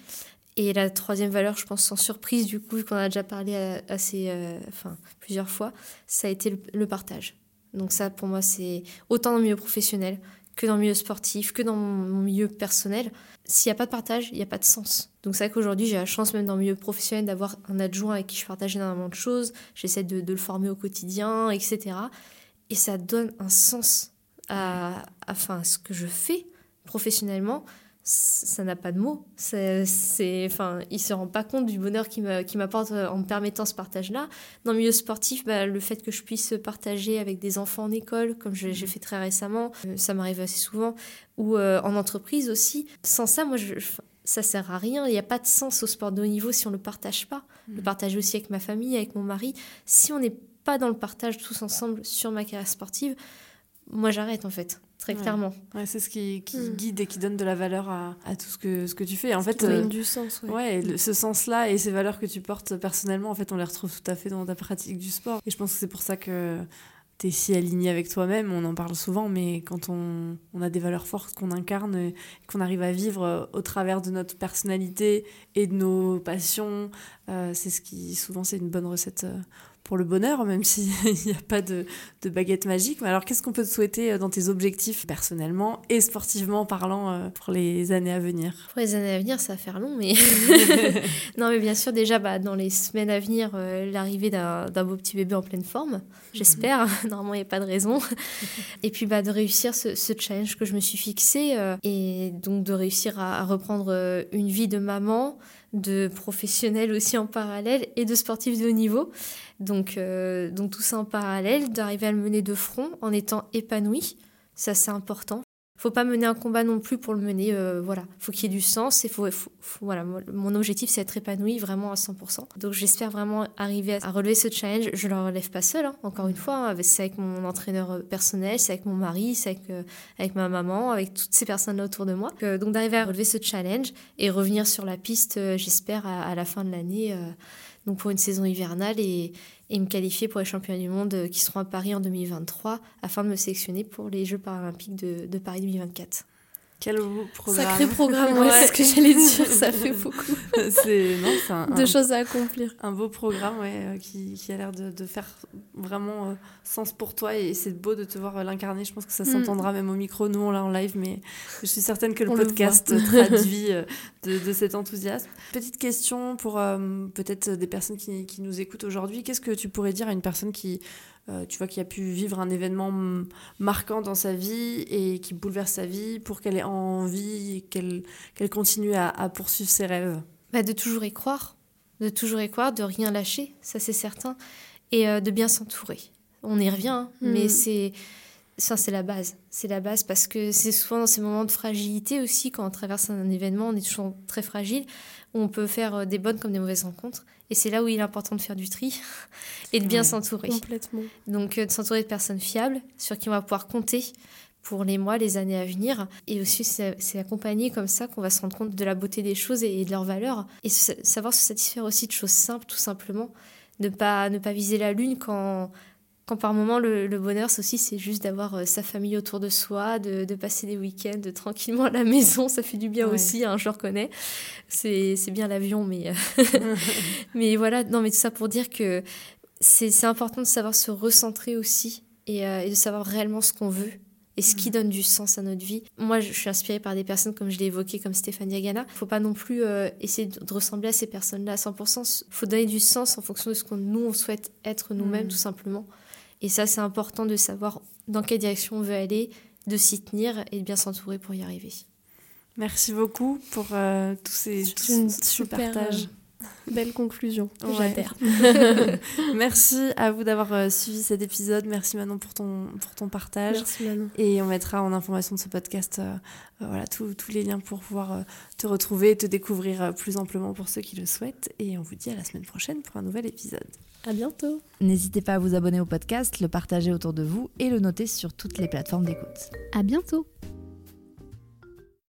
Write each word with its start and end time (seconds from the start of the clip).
Et 0.56 0.74
la 0.74 0.90
troisième 0.90 1.30
valeur, 1.30 1.56
je 1.56 1.64
pense 1.64 1.82
sans 1.82 1.96
surprise, 1.96 2.44
du 2.44 2.60
coup, 2.60 2.76
vu 2.76 2.84
qu'on 2.84 2.96
a 2.96 3.08
déjà 3.08 3.24
parlé 3.24 3.80
assez, 3.88 4.30
enfin, 4.68 4.98
plusieurs 5.18 5.48
fois, 5.48 5.72
ça 6.06 6.28
a 6.28 6.30
été 6.30 6.60
le 6.74 6.86
partage. 6.86 7.41
Donc 7.74 7.92
ça, 7.92 8.10
pour 8.10 8.28
moi, 8.28 8.42
c'est 8.42 8.82
autant 9.08 9.32
dans 9.32 9.38
le 9.38 9.42
milieu 9.44 9.56
professionnel 9.56 10.18
que 10.56 10.66
dans 10.66 10.74
le 10.74 10.80
milieu 10.80 10.94
sportif, 10.94 11.52
que 11.52 11.62
dans 11.62 11.76
mon 11.76 12.20
milieu 12.20 12.48
personnel. 12.48 13.10
S'il 13.44 13.70
n'y 13.70 13.72
a 13.72 13.76
pas 13.76 13.86
de 13.86 13.90
partage, 13.90 14.28
il 14.30 14.36
n'y 14.36 14.42
a 14.42 14.46
pas 14.46 14.58
de 14.58 14.64
sens. 14.64 15.10
Donc 15.22 15.34
c'est 15.34 15.44
vrai 15.44 15.52
qu'aujourd'hui, 15.52 15.86
j'ai 15.86 15.96
la 15.96 16.06
chance, 16.06 16.34
même 16.34 16.44
dans 16.44 16.54
le 16.54 16.60
milieu 16.60 16.76
professionnel, 16.76 17.24
d'avoir 17.24 17.56
un 17.68 17.80
adjoint 17.80 18.14
avec 18.14 18.26
qui 18.26 18.36
je 18.36 18.46
partage 18.46 18.76
énormément 18.76 19.08
de 19.08 19.14
choses. 19.14 19.52
J'essaie 19.74 20.04
de, 20.04 20.20
le 20.20 20.36
former 20.36 20.68
au 20.68 20.76
quotidien, 20.76 21.50
etc. 21.50 21.96
Et 22.70 22.74
ça 22.74 22.98
donne 22.98 23.32
un 23.38 23.48
sens 23.48 24.12
à, 24.48 25.04
à 25.26 25.64
ce 25.64 25.78
que 25.78 25.94
je 25.94 26.06
fais 26.06 26.46
professionnellement 26.84 27.64
ça 28.04 28.64
n'a 28.64 28.74
pas 28.74 28.90
de 28.90 28.98
mots. 28.98 29.24
C'est, 29.36 29.84
enfin, 30.46 30.80
il 30.90 30.98
se 30.98 31.12
rend 31.12 31.28
pas 31.28 31.44
compte 31.44 31.66
du 31.66 31.78
bonheur 31.78 32.08
qu'il 32.08 32.24
m'apporte 32.24 32.90
en 32.90 33.18
me 33.18 33.24
permettant 33.24 33.64
ce 33.64 33.74
partage-là. 33.74 34.28
Dans 34.64 34.72
le 34.72 34.78
milieu 34.78 34.92
sportif, 34.92 35.44
bah, 35.44 35.66
le 35.66 35.80
fait 35.80 36.02
que 36.02 36.10
je 36.10 36.22
puisse 36.22 36.54
partager 36.62 37.18
avec 37.18 37.38
des 37.38 37.58
enfants 37.58 37.84
en 37.84 37.92
école, 37.92 38.36
comme 38.36 38.54
j'ai 38.54 38.74
fait 38.86 38.98
très 38.98 39.20
récemment, 39.20 39.70
euh, 39.86 39.96
ça 39.96 40.14
m'arrive 40.14 40.40
assez 40.40 40.58
souvent, 40.58 40.94
ou 41.36 41.56
euh, 41.56 41.80
en 41.82 41.94
entreprise 41.94 42.50
aussi. 42.50 42.88
Sans 43.04 43.26
ça, 43.26 43.44
moi, 43.44 43.56
je, 43.56 43.74
ça 44.24 44.42
sert 44.42 44.70
à 44.72 44.78
rien. 44.78 45.06
Il 45.06 45.12
n'y 45.12 45.18
a 45.18 45.22
pas 45.22 45.38
de 45.38 45.46
sens 45.46 45.82
au 45.84 45.86
sport 45.86 46.10
de 46.10 46.22
haut 46.22 46.26
niveau 46.26 46.50
si 46.50 46.66
on 46.66 46.70
le 46.70 46.78
partage 46.78 47.28
pas. 47.28 47.44
Le 47.68 47.80
mmh. 47.80 47.84
partager 47.84 48.18
aussi 48.18 48.36
avec 48.36 48.50
ma 48.50 48.58
famille, 48.58 48.96
avec 48.96 49.14
mon 49.14 49.22
mari. 49.22 49.54
Si 49.86 50.12
on 50.12 50.18
n'est 50.18 50.36
pas 50.64 50.78
dans 50.78 50.88
le 50.88 50.96
partage 50.96 51.38
tous 51.38 51.62
ensemble 51.62 52.04
sur 52.04 52.32
ma 52.32 52.44
carrière 52.44 52.68
sportive, 52.68 53.14
moi 53.90 54.10
j'arrête 54.10 54.44
en 54.44 54.50
fait 54.50 54.80
très 55.02 55.14
clairement. 55.14 55.52
Ouais, 55.74 55.84
c'est 55.84 56.00
ce 56.00 56.08
qui, 56.08 56.42
mm. 56.54 56.76
guide 56.76 57.00
et 57.00 57.06
qui 57.06 57.18
donne 57.18 57.36
de 57.36 57.44
la 57.44 57.54
valeur 57.54 57.88
à, 57.88 58.16
tout 58.38 58.46
ce 58.46 58.58
que, 58.58 58.86
ce 58.86 58.94
que 58.94 59.04
tu 59.04 59.16
fais. 59.16 59.34
En 59.34 59.42
fait, 59.42 59.60
donne 59.60 59.86
euh, 59.86 59.88
du 59.88 60.04
sens. 60.04 60.42
Ouais, 60.42 60.82
ce 60.96 61.12
sens-là 61.12 61.70
et 61.70 61.78
ces 61.78 61.90
valeurs 61.90 62.18
que 62.18 62.26
tu 62.26 62.40
portes 62.40 62.76
personnellement, 62.76 63.30
en 63.30 63.34
fait, 63.34 63.52
on 63.52 63.56
les 63.56 63.64
retrouve 63.64 63.92
tout 63.92 64.10
à 64.10 64.14
fait 64.14 64.30
dans 64.30 64.46
ta 64.46 64.54
pratique 64.54 64.98
du 64.98 65.10
sport. 65.10 65.40
Et 65.44 65.50
je 65.50 65.56
pense 65.56 65.72
que 65.72 65.78
c'est 65.78 65.88
pour 65.88 66.02
ça 66.02 66.16
que 66.16 66.58
tu 67.18 67.26
es 67.26 67.30
si 67.30 67.54
aligné 67.54 67.90
avec 67.90 68.08
toi-même. 68.08 68.52
On 68.52 68.64
en 68.64 68.74
parle 68.74 68.94
souvent, 68.94 69.28
mais 69.28 69.62
quand 69.62 69.88
on, 69.88 70.38
on 70.54 70.62
a 70.62 70.70
des 70.70 70.80
valeurs 70.80 71.06
fortes 71.06 71.34
qu'on 71.34 71.50
incarne 71.50 71.96
et 71.96 72.14
qu'on 72.46 72.60
arrive 72.60 72.82
à 72.82 72.92
vivre 72.92 73.22
euh, 73.24 73.44
au 73.52 73.62
travers 73.62 74.02
de 74.02 74.10
notre 74.10 74.36
personnalité 74.36 75.24
et 75.56 75.66
de 75.66 75.74
nos 75.74 76.20
passions, 76.20 76.90
euh, 77.28 77.52
c'est 77.54 77.70
ce 77.70 77.80
qui, 77.80 78.14
souvent, 78.14 78.44
c'est 78.44 78.58
une 78.58 78.70
bonne 78.70 78.86
recette 78.86 79.26
pour 79.84 79.96
le 79.96 80.04
bonheur, 80.04 80.44
même 80.44 80.62
s'il 80.62 80.90
n'y 81.26 81.32
a 81.32 81.42
pas 81.48 81.60
de, 81.60 81.86
de, 82.22 82.30
baguette 82.30 82.66
magique. 82.66 83.00
Mais 83.00 83.08
alors, 83.08 83.24
qu'est-ce 83.24 83.42
qu'on 83.42 83.52
peut 83.52 83.64
te 83.64 83.68
souhaiter 83.68 84.12
euh, 84.12 84.18
dans 84.18 84.30
tes 84.30 84.48
objectifs 84.48 85.06
personnellement 85.06 85.82
et 85.88 86.00
sportivement 86.00 86.64
parlant 86.64 87.10
euh, 87.10 87.28
pour 87.30 87.52
les 87.52 87.90
années 87.92 88.12
à 88.12 88.20
venir? 88.20 88.54
Pour 88.72 88.80
les 88.80 88.94
années 88.94 89.14
à 89.14 89.18
venir, 89.18 89.40
ça 89.40 89.54
va 89.54 89.58
faire 89.58 89.80
long, 89.80 89.96
mais. 89.96 90.14
non, 91.38 91.50
mais 91.50 91.58
bien 91.58 91.74
sûr, 91.74 91.92
déjà, 91.92 92.18
bah, 92.18 92.38
dans 92.38 92.54
les 92.54 92.70
semaines 92.70 93.10
à 93.10 93.18
venir, 93.18 93.50
euh, 93.54 93.90
l'arrivée 93.90 94.30
d'un 94.30 94.84
beau 94.84 94.96
petit 94.96 95.16
bébé 95.16 95.34
en 95.34 95.42
pleine 95.42 95.64
forme, 95.64 96.00
j'espère. 96.32 96.86
Normalement, 97.08 97.34
il 97.34 97.38
n'y 97.38 97.42
a 97.42 97.46
pas 97.46 97.60
de 97.60 97.66
raison. 97.66 97.98
et 98.82 98.90
puis, 98.90 99.06
bah, 99.06 99.22
de 99.22 99.30
réussir 99.30 99.74
ce, 99.74 99.94
ce, 99.94 100.12
challenge 100.16 100.56
que 100.56 100.64
je 100.64 100.74
me 100.74 100.80
suis 100.80 100.98
fixé 100.98 101.56
et 101.82 102.30
donc 102.32 102.62
de 102.62 102.72
réussir 102.72 103.18
à, 103.18 103.40
à 103.40 103.44
reprendre 103.44 104.24
une 104.32 104.48
vie 104.48 104.68
de 104.68 104.78
maman 104.78 105.38
de 105.72 106.08
professionnels 106.14 106.92
aussi 106.92 107.16
en 107.16 107.26
parallèle 107.26 107.86
et 107.96 108.04
de 108.04 108.14
sportifs 108.14 108.60
de 108.60 108.68
haut 108.68 108.72
niveau. 108.72 109.10
Donc, 109.60 109.71
euh, 109.96 110.50
donc 110.50 110.70
tout 110.70 110.82
ça 110.82 110.98
en 110.98 111.04
parallèle, 111.04 111.72
d'arriver 111.72 112.06
à 112.08 112.12
le 112.12 112.18
mener 112.18 112.42
de 112.42 112.54
front 112.54 112.90
en 113.00 113.12
étant 113.12 113.48
épanoui, 113.52 114.16
ça 114.54 114.74
c'est 114.74 114.90
important 114.90 115.42
faut 115.82 115.90
pas 115.90 116.04
mener 116.04 116.26
un 116.26 116.34
combat 116.34 116.62
non 116.62 116.78
plus 116.78 116.96
pour 116.96 117.12
le 117.12 117.20
mener. 117.20 117.52
Euh, 117.52 117.82
voilà, 117.82 118.04
faut 118.20 118.30
qu'il 118.30 118.44
y 118.44 118.46
ait 118.46 118.56
du 118.56 118.60
sens 118.60 119.04
et 119.04 119.08
faut, 119.08 119.28
voilà, 119.80 120.04
mon 120.04 120.54
objectif 120.54 120.88
c'est 120.88 121.00
d'être 121.00 121.16
épanoui 121.16 121.58
vraiment 121.58 121.90
à 121.90 121.96
100%. 121.96 122.44
Donc 122.56 122.72
j'espère 122.72 123.10
vraiment 123.10 123.48
arriver 123.56 123.98
à, 124.00 124.12
relever 124.12 124.36
ce 124.36 124.48
challenge. 124.48 124.90
Je 124.92 125.08
le 125.08 125.16
relève 125.16 125.50
pas 125.50 125.60
seul, 125.60 125.86
hein, 125.86 125.96
encore 126.04 126.28
une 126.28 126.36
fois. 126.36 126.70
Hein, 126.70 126.76
c'est 126.82 127.02
avec 127.02 127.18
mon 127.18 127.44
entraîneur 127.44 127.90
euh, 127.90 127.98
personnel, 127.98 128.60
c'est 128.60 128.74
avec 128.74 128.86
mon 128.86 128.94
mari, 128.94 129.34
c'est 129.34 129.50
avec, 129.50 129.70
euh, 129.70 129.82
avec 130.20 130.36
ma 130.36 130.48
maman, 130.48 130.92
avec 130.92 131.14
toutes 131.14 131.32
ces 131.34 131.46
personnes 131.46 131.78
là 131.78 131.84
autour 131.84 132.06
de 132.06 132.14
moi. 132.14 132.30
donc 132.40 132.72
d'arriver 132.72 132.98
à 132.98 133.04
relever 133.04 133.24
ce 133.24 133.38
challenge 133.42 133.92
et 134.18 134.30
revenir 134.30 134.68
sur 134.68 134.84
la 134.84 134.96
piste, 134.96 135.40
j'espère 135.56 136.06
à, 136.06 136.32
la 136.36 136.44
fin 136.44 136.62
de 136.62 136.70
l'année. 136.70 137.16
donc 137.86 137.98
pour 137.98 138.10
une 138.10 138.18
saison 138.18 138.44
hivernale 138.44 139.00
et, 139.00 139.32
et 139.72 139.80
me 139.80 139.86
qualifier 139.86 140.28
pour 140.28 140.38
les 140.38 140.44
championnats 140.46 140.78
du 140.78 140.88
monde 140.88 141.14
euh, 141.14 141.28
qui 141.28 141.40
seront 141.40 141.60
à 141.60 141.64
Paris 141.64 141.94
en 141.94 142.00
2023 142.00 142.78
afin 143.02 143.24
de 143.24 143.28
me 143.30 143.36
sélectionner 143.36 143.82
pour 143.84 144.08
les 144.10 144.24
Jeux 144.24 144.38
paralympiques 144.38 144.94
de, 144.94 145.26
de 145.26 145.38
Paris 145.38 145.60
2024. 145.62 146.24
Quel 146.78 146.96
beau 146.96 147.26
programme. 147.32 147.64
Sacré 147.64 147.86
programme, 147.86 148.38
ouais, 148.38 148.50
c'est 148.50 148.66
ce 148.66 148.72
que 148.72 148.82
j'allais 148.82 149.14
dire, 149.14 149.46
ça 149.46 149.70
fait 149.70 149.92
beaucoup 149.92 150.34
c'est 150.70 151.16
de 151.76 151.86
choses 151.86 152.10
à 152.10 152.16
accomplir. 152.16 152.74
un 152.82 152.90
beau 152.90 153.08
programme 153.08 153.60
ouais, 153.60 153.70
euh, 153.72 153.98
qui, 153.98 154.34
qui 154.34 154.50
a 154.52 154.56
l'air 154.56 154.72
de, 154.72 154.90
de 154.90 155.06
faire 155.06 155.28
vraiment 155.74 156.30
euh, 156.30 156.34
sens 156.64 156.92
pour 156.92 157.14
toi 157.14 157.36
et 157.36 157.54
c'est 157.54 157.70
beau 157.80 157.94
de 157.94 158.02
te 158.02 158.18
voir 158.18 158.42
l'incarner. 158.42 158.84
Je 158.84 158.92
pense 158.92 159.06
que 159.06 159.12
ça 159.12 159.22
Mm. 159.22 159.26
s'entendra 159.32 159.72
même 159.72 159.90
au 159.90 159.94
micro. 159.94 160.26
Nous, 160.28 160.40
on 160.40 160.50
l'a 160.50 160.64
en 160.64 160.70
live, 160.70 160.94
mais 160.96 161.20
je 161.60 161.66
suis 161.66 161.80
certaine 161.80 162.14
que 162.14 162.24
le 162.24 162.30
On 162.30 162.34
le 162.34 162.44
podcast 162.46 162.92
voit. 162.92 163.26
traduit 163.26 163.68
de, 164.24 164.38
de 164.38 164.52
cet 164.52 164.74
enthousiasme. 164.74 165.28
Petite 165.52 165.78
question 165.78 166.36
pour 166.36 166.58
euh, 166.58 167.06
peut-être 167.14 167.50
des 167.50 167.66
personnes 167.66 167.96
qui, 167.96 168.24
qui 168.26 168.40
nous 168.40 168.60
écoutent 168.60 168.84
aujourd'hui. 168.84 169.22
Qu'est-ce 169.22 169.40
que 169.40 169.50
tu 169.50 169.68
pourrais 169.68 169.92
dire 169.92 170.08
à 170.08 170.12
une 170.12 170.22
personne 170.22 170.52
qui, 170.52 170.80
euh, 171.28 171.44
tu 171.46 171.58
vois, 171.58 171.66
qui 171.66 171.80
a 171.80 171.84
pu 171.84 172.02
vivre 172.02 172.38
un 172.38 172.48
événement 172.48 172.92
marquant 173.58 174.00
dans 174.00 174.14
sa 174.14 174.32
vie 174.32 174.82
et 174.88 175.18
qui 175.18 175.34
bouleverse 175.34 175.72
sa 175.72 175.86
vie 175.86 176.20
pour 176.20 176.40
qu'elle 176.40 176.56
ait 176.56 176.62
envie, 176.62 177.64
qu'elle 177.70 178.04
qu'elle 178.34 178.50
continue 178.50 178.94
à, 178.94 179.08
à 179.08 179.28
poursuivre 179.28 179.70
ses 179.70 179.86
rêves? 179.86 180.20
Bah, 180.52 180.62
de 180.62 180.72
toujours 180.72 181.02
y 181.04 181.12
croire, 181.12 181.56
de 182.00 182.08
toujours 182.08 182.40
y 182.40 182.50
croire, 182.50 182.72
de 182.72 182.82
rien 182.84 183.10
lâcher, 183.10 183.54
ça 183.60 183.80
c'est 183.80 183.92
certain, 183.92 184.36
et 184.92 185.08
euh, 185.08 185.20
de 185.20 185.30
bien 185.32 185.48
s'entourer. 185.48 185.98
On 186.44 186.58
y 186.60 186.68
revient, 186.70 186.88
hein, 186.88 187.10
mais 187.20 187.44
Mm. 187.46 187.48
c'est 187.48 187.92
ça 188.58 188.76
c'est 188.76 188.90
la 188.90 189.02
base, 189.02 189.36
c'est 189.50 189.68
la 189.68 189.80
base 189.80 190.02
parce 190.04 190.26
que 190.26 190.52
c'est 190.52 190.72
souvent 190.72 191.00
dans 191.00 191.06
ces 191.06 191.20
moments 191.20 191.44
de 191.44 191.50
fragilité 191.50 192.20
aussi 192.20 192.50
quand 192.50 192.66
on 192.66 192.70
traverse 192.70 193.10
un 193.10 193.30
événement, 193.30 193.68
on 193.68 193.76
est 193.76 193.86
toujours 193.86 194.14
très 194.26 194.42
fragile, 194.42 194.84
où 195.34 195.40
on 195.40 195.48
peut 195.48 195.66
faire 195.66 195.94
euh, 195.94 196.04
des 196.04 196.18
bonnes 196.18 196.38
comme 196.38 196.52
des 196.52 196.58
mauvaises 196.58 196.84
rencontres, 196.84 197.24
et 197.50 197.54
c'est 197.54 197.70
là 197.70 197.82
où 197.82 197.88
il 197.88 197.98
est 197.98 198.02
important 198.02 198.36
de 198.36 198.40
faire 198.40 198.56
du 198.56 198.68
tri 198.68 199.00
et 199.72 199.80
de 199.80 199.86
bien 199.86 200.00
Ouais. 200.00 200.06
s'entourer. 200.06 200.48
Complètement. 200.48 201.02
Donc 201.26 201.58
euh, 201.58 201.66
de 201.66 201.70
s'entourer 201.70 202.02
de 202.02 202.08
personnes 202.08 202.40
fiables 202.40 202.80
sur 202.98 203.18
qui 203.18 203.28
on 203.28 203.32
va 203.32 203.42
pouvoir 203.42 203.66
compter 203.66 204.04
pour 204.62 204.84
les 204.84 204.96
mois, 204.96 205.18
les 205.18 205.36
années 205.38 205.58
à 205.58 205.64
venir. 205.64 206.06
Et 206.28 206.40
aussi, 206.40 206.62
c'est 206.62 207.18
accompagné 207.18 207.70
comme 207.72 207.88
ça 207.88 208.06
qu'on 208.06 208.20
va 208.20 208.30
se 208.30 208.40
rendre 208.40 208.56
compte 208.56 208.74
de 208.74 208.84
la 208.84 208.94
beauté 208.94 209.20
des 209.20 209.34
choses 209.34 209.64
et, 209.64 209.84
de 209.84 209.90
leurs 209.90 210.04
valeurs. 210.04 210.46
Et 210.62 210.68
savoir 210.68 211.34
se 211.34 211.40
satisfaire 211.40 211.84
aussi 211.84 212.06
de 212.06 212.12
choses 212.12 212.30
simples, 212.30 212.66
tout 212.66 212.76
simplement. 212.76 213.32
Ne 213.80 213.88
pas, 213.88 214.30
ne 214.30 214.38
pas 214.38 214.52
viser 214.52 214.78
la 214.78 214.92
lune 214.92 215.18
quand, 215.18 215.72
quand 216.26 216.36
par 216.36 216.54
moment 216.54 216.78
le, 216.78 217.06
le 217.08 217.18
bonheur, 217.18 217.50
c'est 217.50 217.60
aussi, 217.60 217.78
c'est 217.78 217.98
juste 217.98 218.22
d'avoir 218.22 218.54
euh, 218.54 218.64
sa 218.64 218.82
famille 218.82 219.16
autour 219.16 219.40
de 219.40 219.48
soi, 219.48 219.98
de, 219.98 220.24
de 220.24 220.34
passer 220.36 220.66
des 220.66 220.76
week-ends 220.76 221.20
tranquillement 221.34 221.84
à 221.84 221.90
la 221.90 222.04
maison. 222.04 222.48
Ça 222.48 222.62
fait 222.62 222.76
du 222.78 222.88
bien 222.88 223.06
Ouais. 223.08 223.14
aussi, 223.14 223.44
hein, 223.44 223.56
je 223.56 223.64
le 223.64 223.70
reconnais. 223.72 224.08
C'est 224.68 225.16
c'est 225.16 225.30
bien 225.32 225.48
l'avion, 225.48 225.84
mais, 225.84 226.08
euh, 226.08 226.14
mais 227.34 227.56
voilà. 227.56 227.84
Non, 227.84 228.00
mais 228.02 228.10
tout 228.10 228.16
ça 228.16 228.30
pour 228.30 228.48
dire 228.48 228.70
que 228.70 229.02
c'est 229.60 229.90
c'est 229.90 230.06
important 230.06 230.40
de 230.42 230.46
savoir 230.46 230.74
se 230.74 230.90
recentrer 230.90 231.56
aussi 231.56 232.04
et, 232.26 232.46
euh, 232.46 232.60
et 232.60 232.70
de 232.70 232.74
savoir 232.74 233.04
réellement 233.06 233.40
ce 233.40 233.52
qu'on 233.52 233.68
veut 233.68 233.90
et 234.38 234.42
ce 234.42 234.54
qui 234.56 234.70
donne 234.70 234.88
du 234.88 235.02
sens 235.02 235.36
à 235.36 235.42
notre 235.42 235.62
vie. 235.64 235.82
Moi, 235.98 236.20
je 236.20 236.32
suis 236.32 236.48
inspirée 236.48 236.80
par 236.80 236.94
des 236.94 237.04
personnes, 237.04 237.34
comme 237.34 237.50
je 237.50 237.58
l'ai 237.58 237.66
évoqué, 237.66 237.98
comme 237.98 238.14
Stéphanie 238.14 238.56
Agana. 238.56 238.86
Il 238.88 238.94
faut 238.96 239.04
pas 239.06 239.20
non 239.20 239.34
plus 239.34 239.62
euh, 239.62 239.90
essayer 240.00 240.26
de 240.26 240.42
de 240.42 240.54
ressembler 240.54 240.88
à 240.88 240.92
ces 240.92 241.06
personnes-là 241.06 241.52
à 241.52 241.56
100%. 241.56 242.24
Il 242.28 242.32
faut 242.34 242.46
donner 242.46 242.64
du 242.64 242.80
sens 242.80 243.18
en 243.18 243.22
fonction 243.22 243.50
de 243.50 243.54
ce 243.54 243.62
qu'on 243.62 243.76
nous, 243.76 244.06
on 244.06 244.12
souhaite 244.14 244.50
être 244.64 244.94
nous-mêmes, 244.94 245.26
Mm. 245.26 245.30
tout 245.30 245.36
simplement. 245.36 245.86
Et 246.42 246.48
ça, 246.48 246.66
c'est 246.66 246.80
important 246.80 247.24
de 247.24 247.36
savoir 247.36 247.80
dans 248.08 248.22
quelle 248.22 248.38
direction 248.38 248.76
on 248.76 248.82
veut 248.82 248.94
aller, 248.94 249.30
de 249.66 249.76
s'y 249.76 250.02
tenir 250.02 250.44
et 250.52 250.58
de 250.58 250.64
bien 250.64 250.76
s'entourer 250.76 251.18
pour 251.18 251.34
y 251.34 251.42
arriver. 251.42 251.72
Merci 252.56 252.92
beaucoup 252.92 253.40
pour 253.52 253.68
euh, 253.72 254.14
tous 254.22 254.32
ces, 254.32 254.64
tous 254.74 255.08
ce 255.08 255.24
super, 255.24 255.72
partage. 255.72 256.08
Belle 256.70 256.92
conclusion. 256.92 257.48
Ouais. 257.64 257.74
J'adhère. 257.78 258.14
Merci 259.34 259.92
à 259.96 260.12
vous 260.12 260.24
d'avoir 260.24 260.52
euh, 260.52 260.68
suivi 260.68 261.02
cet 261.02 261.22
épisode. 261.22 261.64
Merci 261.64 261.96
Manon 261.96 262.18
pour 262.18 262.34
ton, 262.34 262.66
pour 262.80 262.94
ton 262.94 263.08
partage. 263.08 263.56
Merci 263.56 263.84
Manon. 263.84 264.10
Et 264.18 264.42
on 264.42 264.46
mettra 264.46 264.82
en 264.82 264.92
information 264.92 265.36
de 265.36 265.40
ce 265.40 265.48
podcast 265.48 266.00
euh, 266.00 266.14
euh, 266.62 266.66
voilà, 266.66 266.86
tous 266.86 267.14
tous 267.14 267.32
les 267.32 267.42
liens 267.42 267.60
pour 267.60 267.80
pouvoir 267.80 268.12
euh, 268.12 268.22
te 268.56 268.66
retrouver 268.66 269.10
et 269.10 269.16
te 269.16 269.26
découvrir 269.26 269.82
euh, 269.82 269.92
plus 269.92 270.16
amplement 270.16 270.52
pour 270.52 270.68
ceux 270.68 270.80
qui 270.80 270.96
le 270.96 271.06
souhaitent. 271.06 271.52
Et 271.58 271.78
on 271.78 271.82
vous 271.82 271.94
dit 271.94 272.10
à 272.10 272.14
la 272.14 272.24
semaine 272.24 272.44
prochaine 272.44 272.82
pour 272.82 272.96
un 272.96 273.02
nouvel 273.02 273.26
épisode. 273.26 273.66
À 274.04 274.12
bientôt. 274.12 274.60
N'hésitez 274.80 275.20
pas 275.20 275.34
à 275.34 275.38
vous 275.38 275.54
abonner 275.54 275.80
au 275.80 275.86
podcast, 275.86 276.40
le 276.40 276.48
partager 276.48 276.92
autour 276.92 277.12
de 277.12 277.22
vous 277.22 277.50
et 277.60 277.70
le 277.70 277.78
noter 277.78 278.06
sur 278.06 278.32
toutes 278.32 278.58
les 278.58 278.66
plateformes 278.66 279.04
d'écoute. 279.04 279.50
À 279.72 279.82
bientôt 279.84 280.26